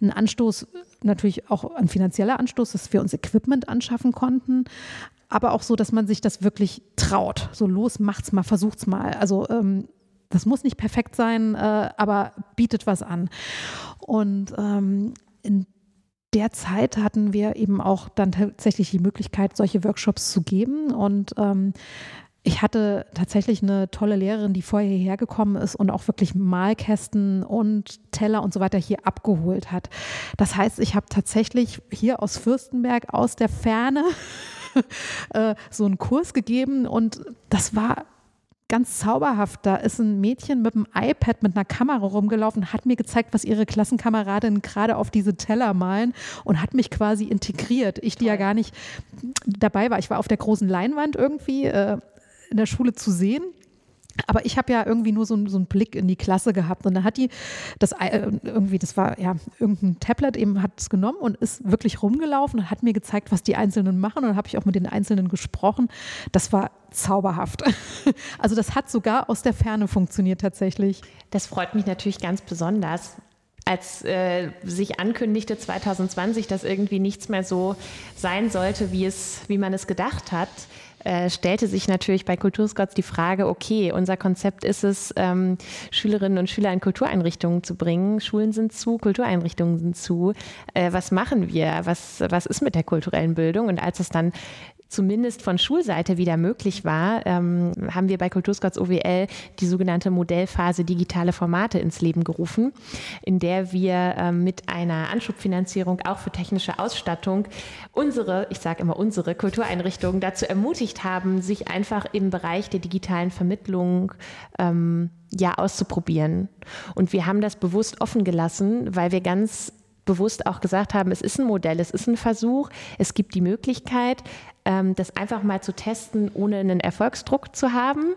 [0.00, 0.66] ein Anstoß,
[1.02, 4.64] natürlich auch ein finanzieller Anstoß, dass wir uns Equipment anschaffen konnten,
[5.28, 7.48] aber auch so, dass man sich das wirklich traut.
[7.52, 9.12] So los, macht's mal, versucht's mal.
[9.14, 9.88] Also ähm,
[10.30, 13.28] das muss nicht perfekt sein, äh, aber bietet was an.
[13.98, 15.66] Und ähm, in
[16.32, 20.92] der Zeit hatten wir eben auch dann tatsächlich die Möglichkeit, solche Workshops zu geben.
[20.92, 21.72] Und ähm,
[22.42, 27.42] ich hatte tatsächlich eine tolle Lehrerin, die vorher hierher gekommen ist und auch wirklich Malkästen
[27.42, 29.90] und Teller und so weiter hier abgeholt hat.
[30.36, 34.04] Das heißt, ich habe tatsächlich hier aus Fürstenberg aus der Ferne
[35.34, 38.06] äh, so einen Kurs gegeben und das war
[38.70, 39.60] ganz zauberhaft.
[39.64, 43.44] Da ist ein Mädchen mit einem iPad mit einer Kamera rumgelaufen, hat mir gezeigt, was
[43.44, 47.98] ihre Klassenkameradinnen gerade auf diese Teller malen und hat mich quasi integriert.
[48.02, 48.74] Ich, die ja gar nicht
[49.44, 49.98] dabei war.
[49.98, 51.98] Ich war auf der großen Leinwand irgendwie, äh,
[52.50, 53.42] in der Schule zu sehen.
[54.26, 56.86] Aber ich habe ja irgendwie nur so, so, einen Blick in die Klasse gehabt.
[56.86, 57.30] Und dann hat die
[57.78, 62.02] das äh, irgendwie, das war ja irgendein Tablet eben hat es genommen und ist wirklich
[62.02, 64.18] rumgelaufen und hat mir gezeigt, was die Einzelnen machen.
[64.18, 65.88] Und dann habe ich auch mit den Einzelnen gesprochen.
[66.32, 67.62] Das war zauberhaft.
[68.38, 71.02] Also das hat sogar aus der Ferne funktioniert tatsächlich.
[71.30, 73.16] Das freut mich natürlich ganz besonders
[73.64, 77.76] als äh, sich ankündigte 2020, dass irgendwie nichts mehr so
[78.16, 80.48] sein sollte, wie, es, wie man es gedacht hat,
[81.04, 85.56] äh, stellte sich natürlich bei Kulturscots die Frage, okay, unser Konzept ist es, ähm,
[85.90, 88.20] Schülerinnen und Schüler in Kultureinrichtungen zu bringen.
[88.20, 90.34] Schulen sind zu, Kultureinrichtungen sind zu.
[90.74, 91.80] Äh, was machen wir?
[91.84, 93.68] Was, was ist mit der kulturellen Bildung?
[93.68, 94.32] Und als es dann
[94.90, 99.28] zumindest von Schulseite wieder möglich war, ähm, haben wir bei Kulturscots OWL
[99.60, 102.72] die sogenannte Modellphase digitale Formate ins Leben gerufen,
[103.22, 107.46] in der wir ähm, mit einer Anschubfinanzierung auch für technische Ausstattung
[107.92, 113.30] unsere, ich sage immer unsere Kultureinrichtungen dazu ermutigt haben, sich einfach im Bereich der digitalen
[113.30, 114.12] Vermittlung
[114.58, 116.48] ähm, ja auszuprobieren.
[116.96, 119.72] Und wir haben das bewusst offen gelassen, weil wir ganz
[120.04, 123.40] bewusst auch gesagt haben, es ist ein Modell, es ist ein Versuch, es gibt die
[123.40, 124.24] Möglichkeit,
[124.64, 128.14] das einfach mal zu testen, ohne einen Erfolgsdruck zu haben.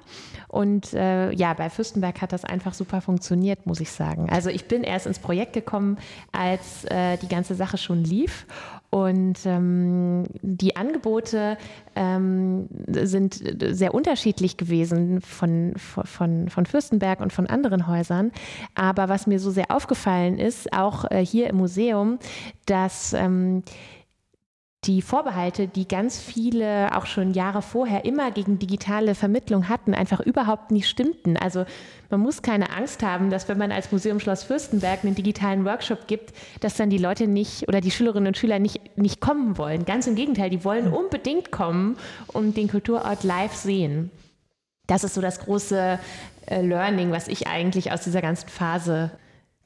[0.50, 4.30] Und äh, ja, bei Fürstenberg hat das einfach super funktioniert, muss ich sagen.
[4.30, 5.98] Also ich bin erst ins Projekt gekommen,
[6.32, 8.46] als äh, die ganze Sache schon lief.
[8.92, 11.58] Und ähm, die Angebote
[11.96, 18.32] ähm, sind sehr unterschiedlich gewesen von, von, von Fürstenberg und von anderen Häusern.
[18.76, 22.20] Aber was mir so sehr aufgefallen ist, auch äh, hier im Museum,
[22.68, 23.64] dass ähm,
[24.86, 30.20] die Vorbehalte, die ganz viele auch schon Jahre vorher immer gegen digitale Vermittlung hatten, einfach
[30.20, 31.38] überhaupt nicht stimmten.
[31.38, 31.66] Also
[32.10, 36.08] man muss keine Angst haben, dass wenn man als Museum Schloss Fürstenberg einen digitalen Workshop
[36.08, 39.86] gibt, dass dann die Leute nicht oder die Schülerinnen und Schüler nicht, nicht kommen wollen.
[39.86, 44.12] Ganz im Gegenteil, die wollen unbedingt kommen und den Kulturort live sehen.
[44.88, 46.00] Das ist so das große
[46.48, 49.12] äh, Learning, was ich eigentlich aus dieser ganzen Phase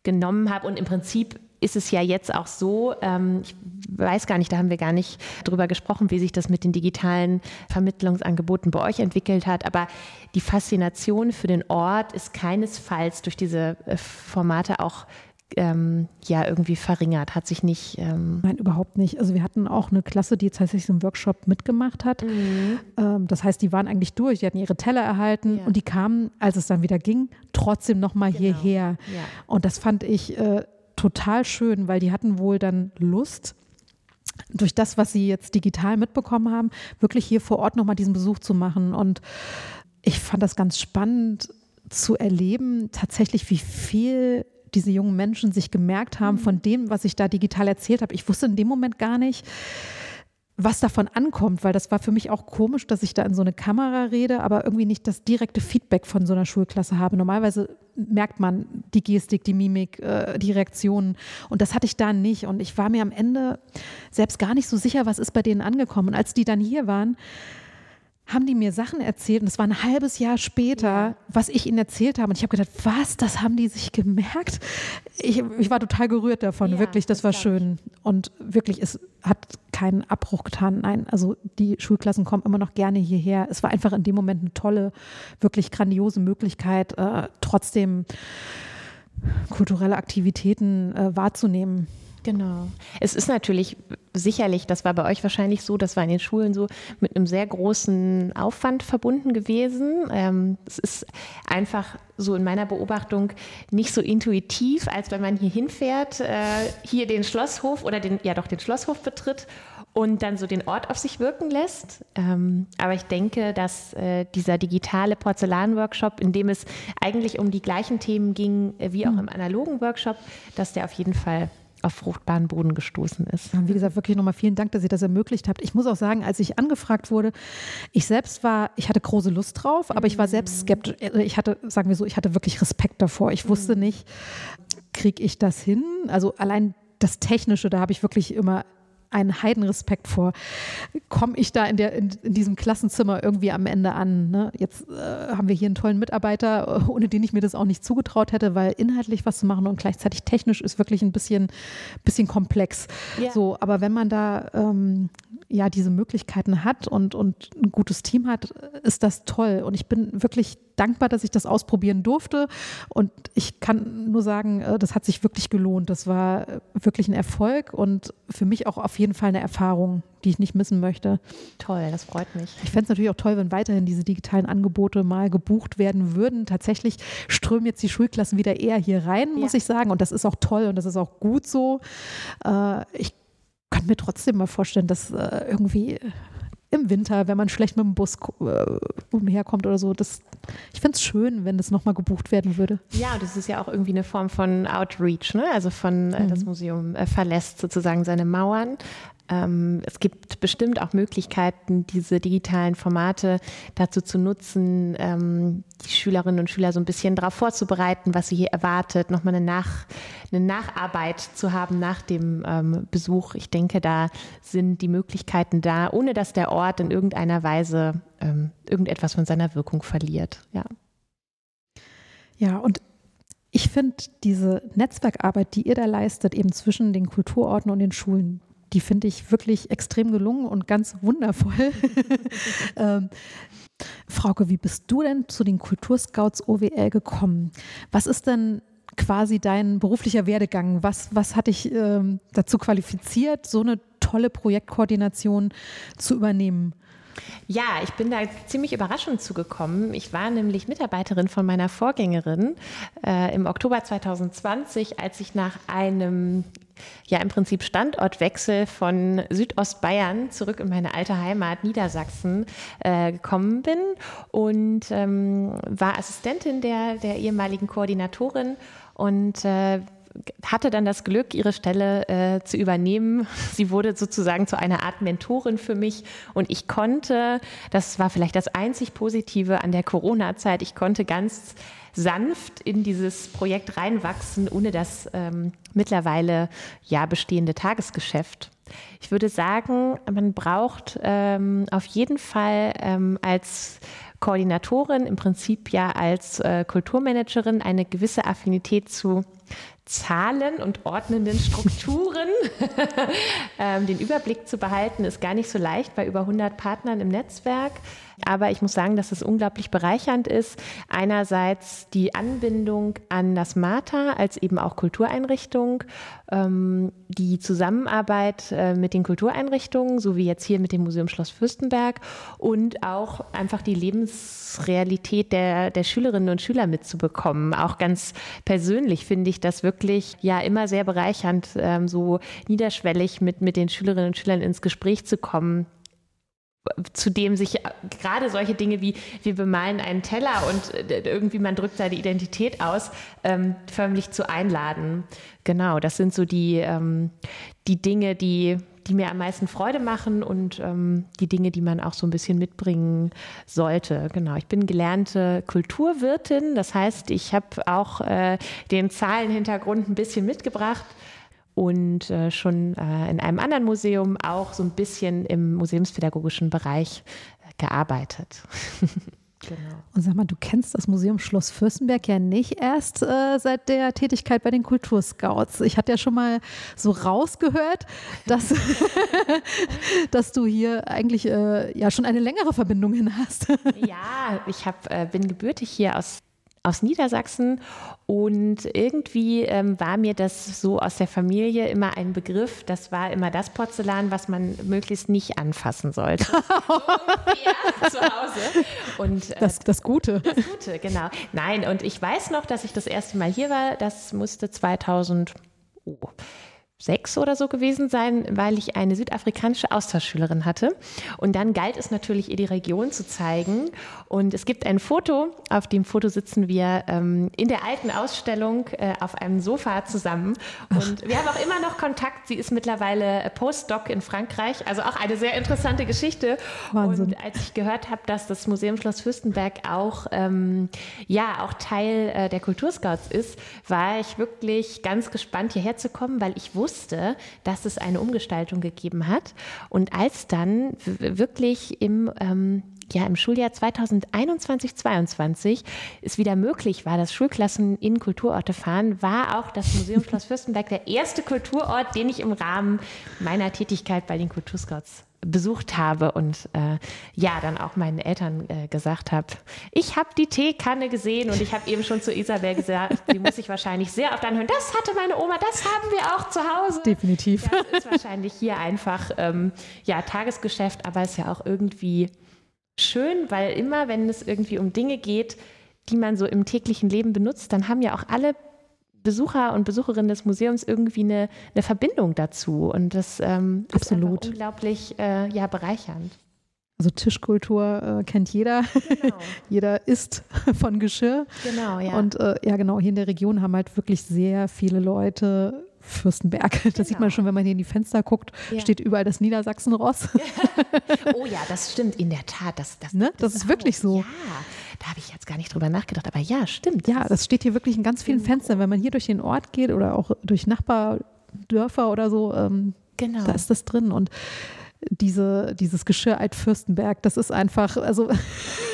[0.03, 3.55] genommen habe und im Prinzip ist es ja jetzt auch so, ähm, ich
[3.89, 6.71] weiß gar nicht, da haben wir gar nicht drüber gesprochen, wie sich das mit den
[6.71, 9.87] digitalen Vermittlungsangeboten bei euch entwickelt hat, aber
[10.35, 15.07] die Faszination für den Ort ist keinesfalls durch diese äh, Formate auch
[15.55, 17.97] ähm, ja irgendwie verringert, hat sich nicht.
[17.97, 19.19] Ähm Nein, überhaupt nicht.
[19.19, 22.23] Also wir hatten auch eine Klasse, die tatsächlich so einen Workshop mitgemacht hat.
[22.23, 22.79] Mhm.
[22.97, 25.65] Ähm, das heißt, die waren eigentlich durch, die hatten ihre Teller erhalten ja.
[25.65, 28.41] und die kamen, als es dann wieder ging, trotzdem nochmal genau.
[28.41, 28.97] hierher.
[29.13, 29.23] Ja.
[29.45, 30.63] Und das fand ich äh,
[30.97, 33.55] total schön, weil die hatten wohl dann Lust,
[34.53, 38.39] durch das, was sie jetzt digital mitbekommen haben, wirklich hier vor Ort nochmal diesen Besuch
[38.39, 38.93] zu machen.
[38.93, 39.21] Und
[40.01, 41.49] ich fand das ganz spannend
[41.89, 46.41] zu erleben, tatsächlich, wie viel diese jungen Menschen sich gemerkt haben mhm.
[46.41, 48.13] von dem, was ich da digital erzählt habe.
[48.13, 49.47] Ich wusste in dem Moment gar nicht,
[50.57, 53.41] was davon ankommt, weil das war für mich auch komisch, dass ich da in so
[53.41, 57.15] eine Kamera rede, aber irgendwie nicht das direkte Feedback von so einer Schulklasse habe.
[57.15, 61.15] Normalerweise merkt man die Gestik, die Mimik, äh, die Reaktionen
[61.49, 63.59] und das hatte ich da nicht und ich war mir am Ende
[64.09, 66.09] selbst gar nicht so sicher, was ist bei denen angekommen.
[66.09, 67.17] Und als die dann hier waren,
[68.27, 71.15] haben die mir Sachen erzählt und es war ein halbes Jahr später, ja.
[71.29, 72.29] was ich ihnen erzählt habe.
[72.29, 74.59] Und ich habe gedacht, was, das haben die sich gemerkt?
[75.17, 77.79] Ich, ich war total gerührt davon, ja, wirklich, das, das war schön.
[78.03, 79.37] Und wirklich, es hat
[79.71, 80.81] keinen Abbruch getan.
[80.81, 83.47] Nein, also die Schulklassen kommen immer noch gerne hierher.
[83.49, 84.91] Es war einfach in dem Moment eine tolle,
[85.39, 88.05] wirklich grandiose Möglichkeit, äh, trotzdem
[89.49, 91.87] kulturelle Aktivitäten äh, wahrzunehmen.
[92.23, 92.67] Genau.
[92.99, 93.77] Es ist natürlich
[94.19, 96.67] sicherlich, das war bei euch wahrscheinlich so, das war in den Schulen so,
[96.99, 100.07] mit einem sehr großen Aufwand verbunden gewesen.
[100.11, 101.05] Ähm, es ist
[101.47, 103.31] einfach so in meiner Beobachtung
[103.71, 106.43] nicht so intuitiv, als wenn man hier hinfährt, äh,
[106.83, 109.47] hier den Schlosshof oder den, ja doch den Schlosshof betritt
[109.93, 112.05] und dann so den Ort auf sich wirken lässt.
[112.13, 116.65] Ähm, aber ich denke, dass äh, dieser digitale Porzellan-Workshop, in dem es
[117.01, 119.19] eigentlich um die gleichen Themen ging äh, wie auch hm.
[119.19, 120.17] im analogen Workshop,
[120.55, 121.49] dass der auf jeden Fall
[121.81, 123.49] auf fruchtbaren Boden gestoßen ist.
[123.67, 125.61] Wie gesagt, wirklich nochmal vielen Dank, dass ihr das ermöglicht habt.
[125.61, 127.31] Ich muss auch sagen, als ich angefragt wurde,
[127.91, 130.95] ich selbst war, ich hatte große Lust drauf, aber ich war selbst skeptisch.
[131.01, 133.31] Also ich hatte, sagen wir so, ich hatte wirklich Respekt davor.
[133.31, 133.81] Ich wusste mhm.
[133.81, 134.07] nicht,
[134.93, 135.83] kriege ich das hin?
[136.07, 138.65] Also allein das Technische, da habe ich wirklich immer
[139.09, 140.33] einen Heidenrespekt vor.
[141.09, 144.29] Komme ich da in, der, in, in, diesem Klassenzimmer irgendwie am Ende an?
[144.29, 144.51] Ne?
[144.57, 147.65] Jetzt äh, haben wir hier einen tollen Mitarbeiter, äh, ohne den ich mir das auch
[147.65, 151.47] nicht zugetraut hätte, weil inhaltlich was zu machen und gleichzeitig technisch ist wirklich ein bisschen,
[152.03, 152.87] bisschen komplex.
[153.19, 153.31] Yeah.
[153.31, 155.09] So, aber wenn man da ähm,
[155.49, 158.51] ja diese Möglichkeiten hat und, und ein gutes Team hat,
[158.83, 159.61] ist das toll.
[159.65, 162.47] Und ich bin wirklich dankbar, dass ich das ausprobieren durfte.
[162.89, 165.89] Und ich kann nur sagen, äh, das hat sich wirklich gelohnt.
[165.89, 170.03] Das war äh, wirklich ein Erfolg und für mich auch auf jeden Fall eine Erfahrung,
[170.23, 171.19] die ich nicht missen möchte.
[171.57, 172.55] Toll, das freut mich.
[172.63, 176.45] Ich fände es natürlich auch toll, wenn weiterhin diese digitalen Angebote mal gebucht werden würden.
[176.45, 179.57] Tatsächlich strömen jetzt die Schulklassen wieder eher hier rein, muss ja.
[179.57, 179.91] ich sagen.
[179.91, 181.81] Und das ist auch toll und das ist auch gut so.
[182.45, 183.13] Äh, ich
[183.69, 185.99] kann mir trotzdem mal vorstellen, dass irgendwie
[186.69, 188.65] im Winter, wenn man schlecht mit dem Bus äh,
[189.11, 189.93] umherkommt oder so.
[189.93, 190.21] Das,
[190.73, 192.79] ich fände es schön, wenn das nochmal gebucht werden würde.
[192.91, 195.45] Ja, und das ist ja auch irgendwie eine Form von Outreach, ne?
[195.53, 196.27] also von äh, mhm.
[196.29, 198.77] das Museum äh, verlässt sozusagen seine Mauern
[199.29, 203.39] es gibt bestimmt auch Möglichkeiten, diese digitalen Formate
[203.75, 208.37] dazu zu nutzen, ähm, die Schülerinnen und Schüler so ein bisschen darauf vorzubereiten, was sie
[208.37, 209.85] hier erwartet, nochmal eine, Nach,
[210.31, 213.35] eine Nacharbeit zu haben nach dem ähm, Besuch.
[213.35, 214.07] Ich denke, da
[214.41, 219.55] sind die Möglichkeiten da, ohne dass der Ort in irgendeiner Weise ähm, irgendetwas von seiner
[219.55, 220.39] Wirkung verliert.
[220.53, 220.63] Ja,
[222.37, 222.81] ja und
[223.51, 228.41] ich finde diese Netzwerkarbeit, die ihr da leistet, eben zwischen den Kulturorten und den Schulen,
[228.73, 231.71] die finde ich wirklich extrem gelungen und ganz wundervoll.
[232.75, 233.09] ähm,
[234.07, 237.51] Frauke, wie bist du denn zu den Kulturscouts OWL gekommen?
[237.91, 238.61] Was ist denn
[238.95, 240.81] quasi dein beruflicher Werdegang?
[240.83, 245.53] Was, was hat dich ähm, dazu qualifiziert, so eine tolle Projektkoordination
[245.97, 246.73] zu übernehmen?
[247.47, 249.93] Ja, ich bin da ziemlich überraschend zugekommen.
[249.93, 252.55] Ich war nämlich Mitarbeiterin von meiner Vorgängerin
[253.05, 256.43] äh, im Oktober 2020, als ich nach einem
[257.07, 262.45] ja im Prinzip Standortwechsel von Südostbayern zurück in meine alte Heimat Niedersachsen
[262.79, 263.79] äh, gekommen bin
[264.31, 268.57] und ähm, war Assistentin der, der ehemaligen Koordinatorin
[268.93, 269.81] und äh,
[270.45, 273.27] hatte dann das Glück, ihre Stelle äh, zu übernehmen.
[273.53, 276.03] Sie wurde sozusagen zu einer Art Mentorin für mich
[276.33, 277.39] und ich konnte,
[277.71, 281.55] das war vielleicht das einzig Positive an der Corona-Zeit, ich konnte ganz
[281.93, 286.47] sanft in dieses Projekt reinwachsen, ohne das ähm, mittlerweile
[286.83, 288.51] ja bestehende Tagesgeschäft.
[289.01, 293.79] Ich würde sagen, man braucht ähm, auf jeden Fall ähm, als
[294.19, 299.23] Koordinatorin, im Prinzip ja als äh, Kulturmanagerin eine gewisse Affinität zu
[299.87, 302.27] Zahlen und ordnenden Strukturen.
[303.59, 307.07] ähm, den Überblick zu behalten ist gar nicht so leicht bei über 100 Partnern im
[307.07, 307.71] Netzwerk.
[308.25, 310.59] Aber ich muss sagen, dass es unglaublich bereichernd ist.
[310.89, 315.83] Einerseits die Anbindung an das MATA als eben auch Kultureinrichtung,
[316.31, 321.29] ähm, die Zusammenarbeit äh, mit den Kultureinrichtungen, so wie jetzt hier mit dem Museum Schloss
[321.29, 322.01] Fürstenberg
[322.39, 327.53] und auch einfach die Lebensrealität der, der Schülerinnen und Schüler mitzubekommen.
[327.53, 328.13] Auch ganz
[328.45, 329.76] persönlich finde ich das wirklich
[330.21, 335.05] ja immer sehr bereichernd, ähm, so niederschwellig mit, mit den Schülerinnen und Schülern ins Gespräch
[335.05, 335.65] zu kommen
[336.93, 337.55] zu dem sich
[338.01, 342.61] gerade solche Dinge wie wir bemalen einen Teller und äh, irgendwie man drückt seine Identität
[342.61, 342.91] aus,
[343.23, 345.03] ähm, förmlich zu einladen.
[345.43, 347.11] Genau, das sind so die, ähm,
[347.67, 348.57] die Dinge, die,
[348.87, 352.09] die mir am meisten Freude machen und ähm, die Dinge, die man auch so ein
[352.09, 353.11] bisschen mitbringen
[353.45, 354.09] sollte.
[354.13, 358.37] Genau, ich bin gelernte Kulturwirtin, das heißt, ich habe auch äh,
[358.71, 360.85] den Zahlenhintergrund ein bisschen mitgebracht
[361.55, 367.03] und äh, schon äh, in einem anderen Museum auch so ein bisschen im museumspädagogischen Bereich
[367.41, 368.43] äh, gearbeitet.
[369.39, 369.83] Genau.
[369.93, 373.93] Und sag mal, du kennst das Museum Schloss Fürstenberg ja nicht erst äh, seit der
[373.93, 375.61] Tätigkeit bei den Kulturscouts.
[375.61, 376.39] Ich hatte ja schon mal
[376.75, 377.85] so rausgehört,
[378.25, 378.53] dass,
[380.11, 383.47] dass du hier eigentlich äh, ja schon eine längere Verbindung hin hast.
[383.85, 386.19] ja, ich hab, äh, bin gebürtig hier aus
[386.63, 387.61] aus Niedersachsen
[388.05, 392.63] und irgendwie ähm, war mir das so aus der Familie immer ein Begriff.
[392.63, 396.25] Das war immer das Porzellan, was man möglichst nicht anfassen sollte.
[396.31, 398.65] ja, zu Hause.
[398.97, 400.21] Und, äh, das, das Gute.
[400.21, 401.09] Das Gute, genau.
[401.33, 403.75] Nein, und ich weiß noch, dass ich das erste Mal hier war.
[403.75, 405.33] Das musste 2000.
[405.85, 405.97] Oh,
[406.79, 410.75] sechs oder so gewesen sein, weil ich eine südafrikanische Austauschschülerin hatte.
[411.17, 413.71] Und dann galt es natürlich, ihr die Region zu zeigen.
[414.07, 418.67] Und es gibt ein Foto, auf dem Foto sitzen wir ähm, in der alten Ausstellung
[418.77, 420.33] äh, auf einem Sofa zusammen.
[420.69, 421.07] Und Ach.
[421.07, 422.27] wir haben auch immer noch Kontakt.
[422.27, 424.67] Sie ist mittlerweile Postdoc in Frankreich.
[424.67, 426.37] Also auch eine sehr interessante Geschichte.
[426.73, 427.05] Wahnsinn.
[427.05, 430.69] Und als ich gehört habe, dass das Museum Schloss Fürstenberg auch, ähm,
[431.07, 436.21] ja, auch Teil äh, der Kulturscouts ist, war ich wirklich ganz gespannt, hierher zu kommen,
[436.21, 439.33] weil ich wusste, wusste, dass es eine Umgestaltung gegeben hat.
[439.69, 445.63] Und als dann wirklich im ähm, ja, im Schuljahr 2021-22
[446.01, 450.69] es wieder möglich war, dass Schulklassen in Kulturorte fahren, war auch das Museum Schloss Fürstenberg
[450.69, 452.79] der erste Kulturort, den ich im Rahmen
[453.19, 456.77] meiner Tätigkeit bei den Kulturscouts besucht habe und äh,
[457.15, 459.27] ja, dann auch meinen Eltern äh, gesagt habe,
[459.71, 463.37] ich habe die Teekanne gesehen und ich habe eben schon zu Isabel gesagt, die muss
[463.37, 464.47] ich wahrscheinlich sehr oft anhören.
[464.47, 466.81] Das hatte meine Oma, das haben wir auch zu Hause.
[466.85, 467.49] Definitiv.
[467.71, 469.51] Das ist wahrscheinlich hier einfach ähm,
[469.83, 472.09] ja, Tagesgeschäft, aber ist ja auch irgendwie
[472.79, 475.37] schön, weil immer, wenn es irgendwie um Dinge geht,
[475.89, 478.35] die man so im täglichen Leben benutzt, dann haben ja auch alle
[479.03, 482.69] Besucher und Besucherinnen des Museums irgendwie eine, eine Verbindung dazu.
[482.73, 486.11] Und das ähm, ist unglaublich äh, ja, bereichernd.
[486.79, 488.63] Also Tischkultur äh, kennt jeder.
[489.01, 489.15] Genau.
[489.49, 490.23] jeder isst
[490.59, 491.25] von Geschirr.
[491.43, 491.97] Genau, ja.
[491.97, 496.61] Und äh, ja, genau, hier in der Region haben halt wirklich sehr viele Leute Fürstenberg.
[496.67, 496.87] Das genau.
[496.87, 498.59] sieht man schon, wenn man hier in die Fenster guckt, ja.
[498.59, 500.09] steht überall das Niedersachsenross.
[501.15, 502.59] oh ja, das stimmt in der Tat.
[502.59, 503.11] Das, das, ne?
[503.17, 503.97] das, das ist wirklich so.
[503.99, 504.05] Ja,
[504.79, 506.87] da habe ich jetzt gar nicht drüber nachgedacht, aber ja, stimmt.
[506.87, 508.29] Ja, das steht hier wirklich in ganz vielen genau.
[508.29, 508.59] Fenstern.
[508.59, 513.23] Wenn man hier durch den Ort geht oder auch durch Nachbardörfer oder so, ähm, genau.
[513.23, 513.91] da ist das drin.
[513.91, 514.09] Und
[514.89, 518.09] diese, dieses Geschirr Alt-Fürstenberg, das ist einfach, also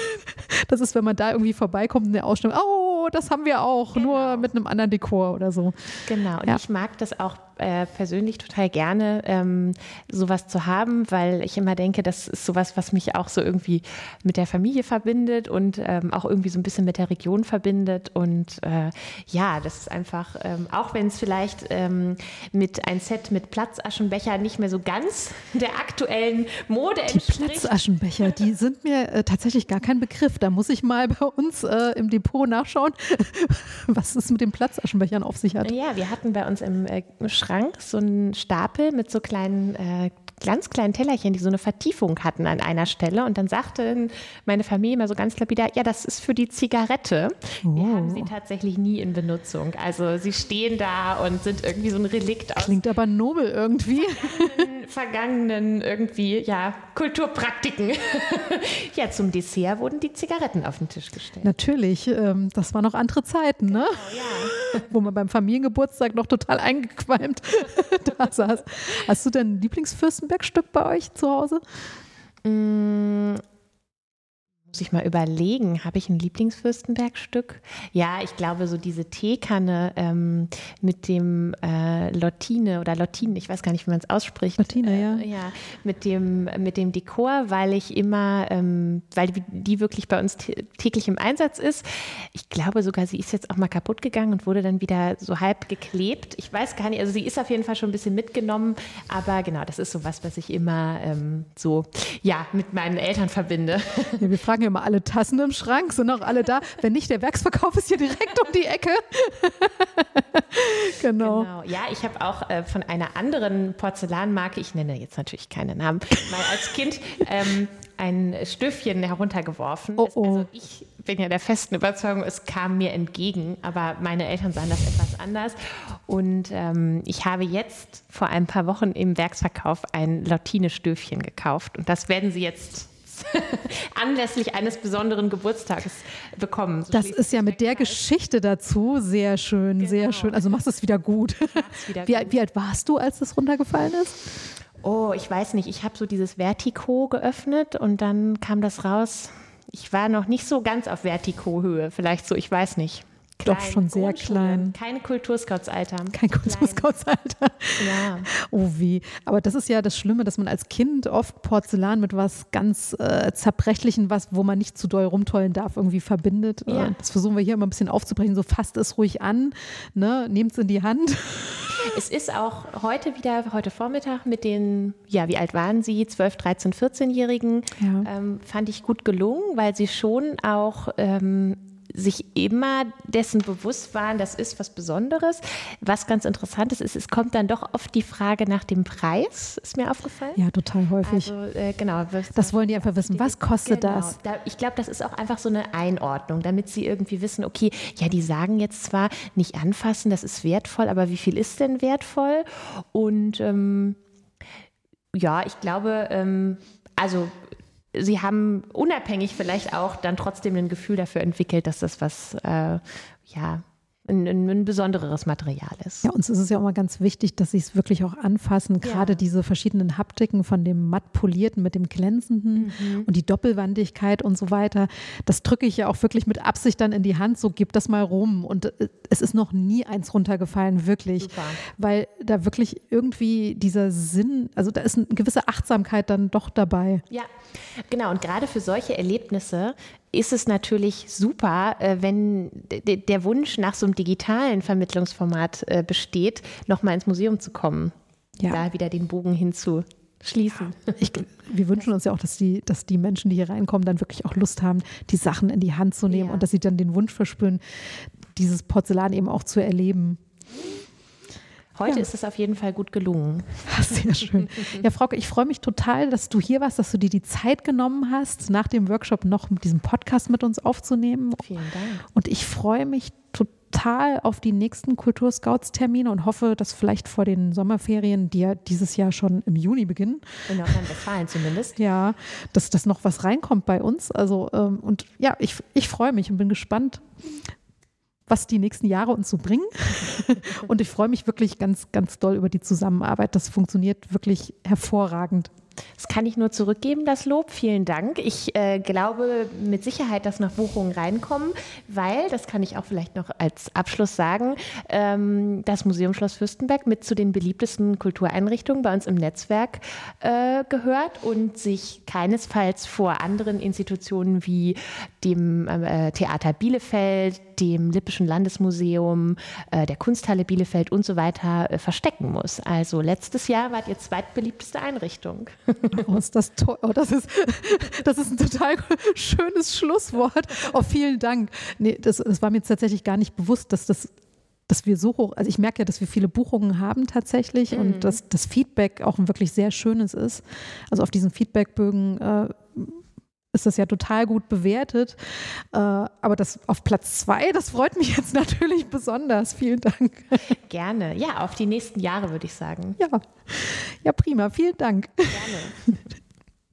[0.67, 3.93] das ist, wenn man da irgendwie vorbeikommt in der Ausstellung, oh, das haben wir auch,
[3.93, 4.05] genau.
[4.05, 5.73] nur mit einem anderen Dekor oder so.
[6.07, 6.55] Genau, und ja.
[6.55, 9.73] ich mag das auch äh, persönlich total gerne, ähm,
[10.11, 13.81] sowas zu haben, weil ich immer denke, das ist sowas, was mich auch so irgendwie
[14.23, 18.11] mit der Familie verbindet und ähm, auch irgendwie so ein bisschen mit der Region verbindet.
[18.13, 18.89] Und äh,
[19.27, 22.17] ja, das ist einfach, ähm, auch wenn es vielleicht ähm,
[22.51, 27.39] mit ein Set mit Platzaschenbecher nicht mehr so ganz der aktuellen Mode die entspricht.
[27.39, 30.39] Die Platzaschenbecher, die sind mir äh, tatsächlich gar kein Begriff.
[30.39, 32.93] Da muss ich mal bei uns äh, im Depot nachschauen,
[33.87, 35.71] was es mit den Platzaschenbechern auf sich hat.
[35.71, 37.03] Ja, wir hatten bei uns im äh,
[37.43, 40.11] Schrank so einen Stapel mit so kleinen äh,
[40.43, 43.25] ganz kleinen Tellerchen, die so eine Vertiefung hatten an einer Stelle.
[43.25, 44.07] Und dann sagte
[44.45, 47.29] meine Familie immer so ganz lapidar, ja, das ist für die Zigarette.
[47.65, 47.75] Oh.
[47.75, 49.73] Wir haben sie tatsächlich nie in Benutzung.
[49.75, 52.65] Also sie stehen da und sind irgendwie so ein Relikt aus.
[52.65, 54.01] Klingt aber nobel irgendwie.
[54.87, 57.91] Vergangenen, vergangenen irgendwie, ja, Kulturpraktiken.
[58.95, 61.45] ja, zum Dessert wurden die Zigaretten auf den Tisch gestellt.
[61.45, 63.85] Natürlich, ähm, das waren noch andere Zeiten, ne?
[63.85, 64.81] Genau, ja.
[64.89, 67.41] Wo man beim Familiengeburtstag noch total eingequalmt
[68.17, 68.63] da saß.
[69.07, 70.32] Hast du denn Lieblingsfürstenberg?
[70.41, 71.61] Stück bei euch zu Hause?
[74.73, 77.61] Muss ich mal überlegen, habe ich ein Lieblingsfürstenbergstück?
[77.91, 80.47] Ja, ich glaube, so diese Teekanne ähm,
[80.81, 84.57] mit dem äh, Lottine oder Lottine, ich weiß gar nicht, wie man es ausspricht.
[84.57, 85.17] Lottine, ja.
[85.19, 85.51] Äh, ja,
[85.83, 90.37] mit dem, mit dem Dekor, weil ich immer, ähm, weil die wirklich bei uns
[90.79, 91.85] täglich im Einsatz ist.
[92.31, 95.39] Ich glaube sogar, sie ist jetzt auch mal kaputt gegangen und wurde dann wieder so
[95.39, 96.33] halb geklebt.
[96.39, 98.75] Ich weiß gar nicht, also sie ist auf jeden Fall schon ein bisschen mitgenommen,
[99.07, 101.85] aber genau, das ist so was, was ich immer ähm, so,
[102.23, 103.79] ja, mit meinen Eltern verbinde.
[104.19, 106.61] Ja, wir fragen haben ja mal alle Tassen im Schrank, sind auch alle da.
[106.81, 108.89] Wenn nicht, der Werksverkauf ist hier direkt um die Ecke.
[111.01, 111.41] genau.
[111.41, 111.63] genau.
[111.65, 115.99] Ja, ich habe auch äh, von einer anderen Porzellanmarke, ich nenne jetzt natürlich keine Namen,
[116.31, 117.67] mal als Kind ähm,
[117.97, 119.95] ein Stöffchen heruntergeworfen.
[119.97, 120.25] Oh, oh.
[120.25, 124.69] Also ich bin ja der festen Überzeugung, es kam mir entgegen, aber meine Eltern sahen
[124.69, 125.53] das etwas anders.
[126.07, 131.77] Und ähm, ich habe jetzt vor ein paar Wochen im Werksverkauf ein Lautine-Stöfchen gekauft.
[131.77, 132.92] Und das werden Sie jetzt
[134.01, 135.93] anlässlich eines besonderen Geburtstages
[136.37, 136.83] bekommen.
[136.83, 139.89] So das ist ja mit der Geschichte dazu sehr schön, genau.
[139.89, 140.33] sehr schön.
[140.33, 141.35] Also machst du es wieder gut.
[141.87, 142.31] Wieder wie, gut.
[142.31, 144.15] wie alt warst du, als das runtergefallen ist?
[144.83, 145.67] Oh, ich weiß nicht.
[145.67, 149.29] Ich habe so dieses Vertigo geöffnet und dann kam das raus.
[149.71, 153.05] Ich war noch nicht so ganz auf Vertigo-Höhe, vielleicht so, ich weiß nicht.
[153.39, 154.73] Klein, Doch schon sehr klein.
[154.73, 155.97] Keine Kulturscouts-Alter.
[156.11, 157.47] Kein Kulturscouts-Alter.
[157.85, 158.19] Ja.
[158.51, 159.01] Oh wie.
[159.25, 162.95] Aber das ist ja das Schlimme, dass man als Kind oft Porzellan mit was ganz
[162.99, 166.63] äh, Zerbrechlichen, was, wo man nicht zu doll rumtollen darf, irgendwie verbindet.
[166.67, 166.91] Ja.
[166.97, 168.35] Das versuchen wir hier immer ein bisschen aufzubrechen.
[168.35, 169.53] So fasst es ruhig an,
[169.93, 170.27] ne?
[170.29, 171.15] nehmt es in die Hand.
[171.97, 176.07] Es ist auch heute wieder, heute Vormittag mit den, ja, wie alt waren Sie?
[176.07, 178.17] 12, 13, 14-Jährigen, ja.
[178.17, 181.57] ähm, fand ich gut gelungen, weil sie schon auch ähm,
[181.93, 185.41] sich immer dessen bewusst waren, das ist was Besonderes.
[185.81, 189.57] Was ganz interessant ist, ist, es kommt dann doch oft die Frage nach dem Preis,
[189.61, 190.33] ist mir aufgefallen.
[190.35, 191.31] Ja, total häufig.
[191.31, 192.05] Also, äh, genau.
[192.35, 193.19] Das wollen die einfach wissen.
[193.19, 193.95] Was kostet genau.
[193.95, 194.17] das?
[194.23, 197.71] Da, ich glaube, das ist auch einfach so eine Einordnung, damit sie irgendwie wissen, okay,
[197.97, 201.81] ja, die sagen jetzt zwar nicht anfassen, das ist wertvoll, aber wie viel ist denn
[201.81, 202.43] wertvoll?
[202.91, 203.95] Und ähm,
[205.15, 206.57] ja, ich glaube, ähm,
[206.95, 207.29] also
[207.97, 212.79] sie haben unabhängig vielleicht auch dann trotzdem ein Gefühl dafür entwickelt, dass das was, äh,
[213.25, 213.63] ja,
[214.07, 216.03] ein, ein, besondereres Material ist.
[216.03, 218.81] Ja, uns ist es ja auch mal ganz wichtig, dass sie es wirklich auch anfassen.
[218.81, 219.15] Gerade ja.
[219.17, 223.03] diese verschiedenen Haptiken von dem matt polierten mit dem glänzenden mhm.
[223.05, 224.89] und die Doppelwandigkeit und so weiter.
[225.25, 227.39] Das drücke ich ja auch wirklich mit Absicht dann in die Hand.
[227.39, 228.43] So gib das mal rum.
[228.43, 231.23] Und äh, es ist noch nie eins runtergefallen, wirklich.
[231.23, 231.43] Super.
[231.77, 237.01] Weil da wirklich irgendwie dieser Sinn, also da ist eine gewisse Achtsamkeit dann doch dabei.
[237.09, 237.23] Ja,
[237.89, 238.11] genau.
[238.11, 239.75] Und gerade für solche Erlebnisse
[240.13, 242.51] ist es natürlich super, äh, wenn
[242.85, 247.91] der Wunsch nach so einem digitalen Vermittlungsformat äh, besteht, nochmal ins Museum zu kommen.
[248.39, 248.51] Ja.
[248.51, 250.73] Da wieder den Bogen hinzuschließen.
[250.99, 251.11] Ich,
[251.51, 254.25] wir wünschen uns ja auch, dass die, dass die Menschen, die hier reinkommen, dann wirklich
[254.25, 256.33] auch Lust haben, die Sachen in die Hand zu nehmen ja.
[256.33, 257.59] und dass sie dann den Wunsch verspüren,
[258.37, 260.17] dieses Porzellan eben auch zu erleben.
[261.79, 262.01] Heute ja.
[262.01, 263.43] ist es auf jeden Fall gut gelungen.
[263.81, 264.47] Sehr schön.
[264.83, 267.63] Ja, Frauke, ich freue mich total, dass du hier warst, dass du dir die Zeit
[267.63, 271.33] genommen hast, nach dem Workshop noch diesen Podcast mit uns aufzunehmen.
[271.43, 272.05] Vielen Dank.
[272.13, 277.53] Und ich freue mich total auf die nächsten Kulturscouts-Termine und hoffe, dass vielleicht vor den
[277.53, 280.21] Sommerferien, die ja dieses Jahr schon im Juni beginnen.
[280.49, 281.79] In Nordrhein-Westfalen zumindest.
[281.79, 282.13] Ja,
[282.53, 284.11] dass das noch was reinkommt bei uns.
[284.11, 287.01] Also, ähm, und ja, ich, ich freue mich und bin gespannt,
[288.33, 289.65] was die nächsten Jahre uns so bringen.
[290.67, 293.35] Und ich freue mich wirklich ganz, ganz doll über die Zusammenarbeit.
[293.35, 295.51] Das funktioniert wirklich hervorragend.
[295.95, 297.51] Das kann ich nur zurückgeben, das Lob.
[297.51, 298.19] Vielen Dank.
[298.19, 301.49] Ich äh, glaube mit Sicherheit, dass noch Buchungen reinkommen,
[301.87, 304.55] weil, das kann ich auch vielleicht noch als Abschluss sagen,
[304.89, 309.79] ähm, das Museum Schloss Fürstenberg mit zu den beliebtesten Kultureinrichtungen bei uns im Netzwerk
[310.19, 314.75] äh, gehört und sich keinesfalls vor anderen Institutionen wie
[315.23, 319.35] dem äh, Theater Bielefeld, dem Lippischen Landesmuseum,
[319.71, 322.59] äh, der Kunsthalle Bielefeld und so weiter äh, verstecken muss.
[322.59, 325.49] Also letztes Jahr wart ihr zweitbeliebteste Einrichtung.
[326.07, 326.77] Oh, ist das toll.
[326.81, 327.29] Oh, das, ist,
[328.03, 328.75] das ist ein total
[329.15, 330.47] schönes Schlusswort.
[330.73, 331.49] Oh, vielen Dank.
[331.77, 334.09] Nee, das, das war mir jetzt tatsächlich gar nicht bewusst, dass das
[334.67, 337.79] dass wir so hoch, also ich merke ja, dass wir viele Buchungen haben tatsächlich mhm.
[337.79, 340.43] und dass das Feedback auch ein wirklich sehr schönes ist.
[340.89, 342.49] Also auf diesen Feedbackbögen äh,
[343.53, 345.15] ist das ja total gut bewertet.
[345.71, 349.53] Äh, aber das auf Platz zwei, das freut mich jetzt natürlich besonders.
[349.53, 350.11] Vielen Dank.
[350.69, 351.15] Gerne.
[351.15, 352.95] Ja, auf die nächsten Jahre würde ich sagen.
[352.99, 353.07] Ja,
[354.03, 354.49] ja prima.
[354.49, 355.09] Vielen Dank.
[355.15, 355.99] Gerne.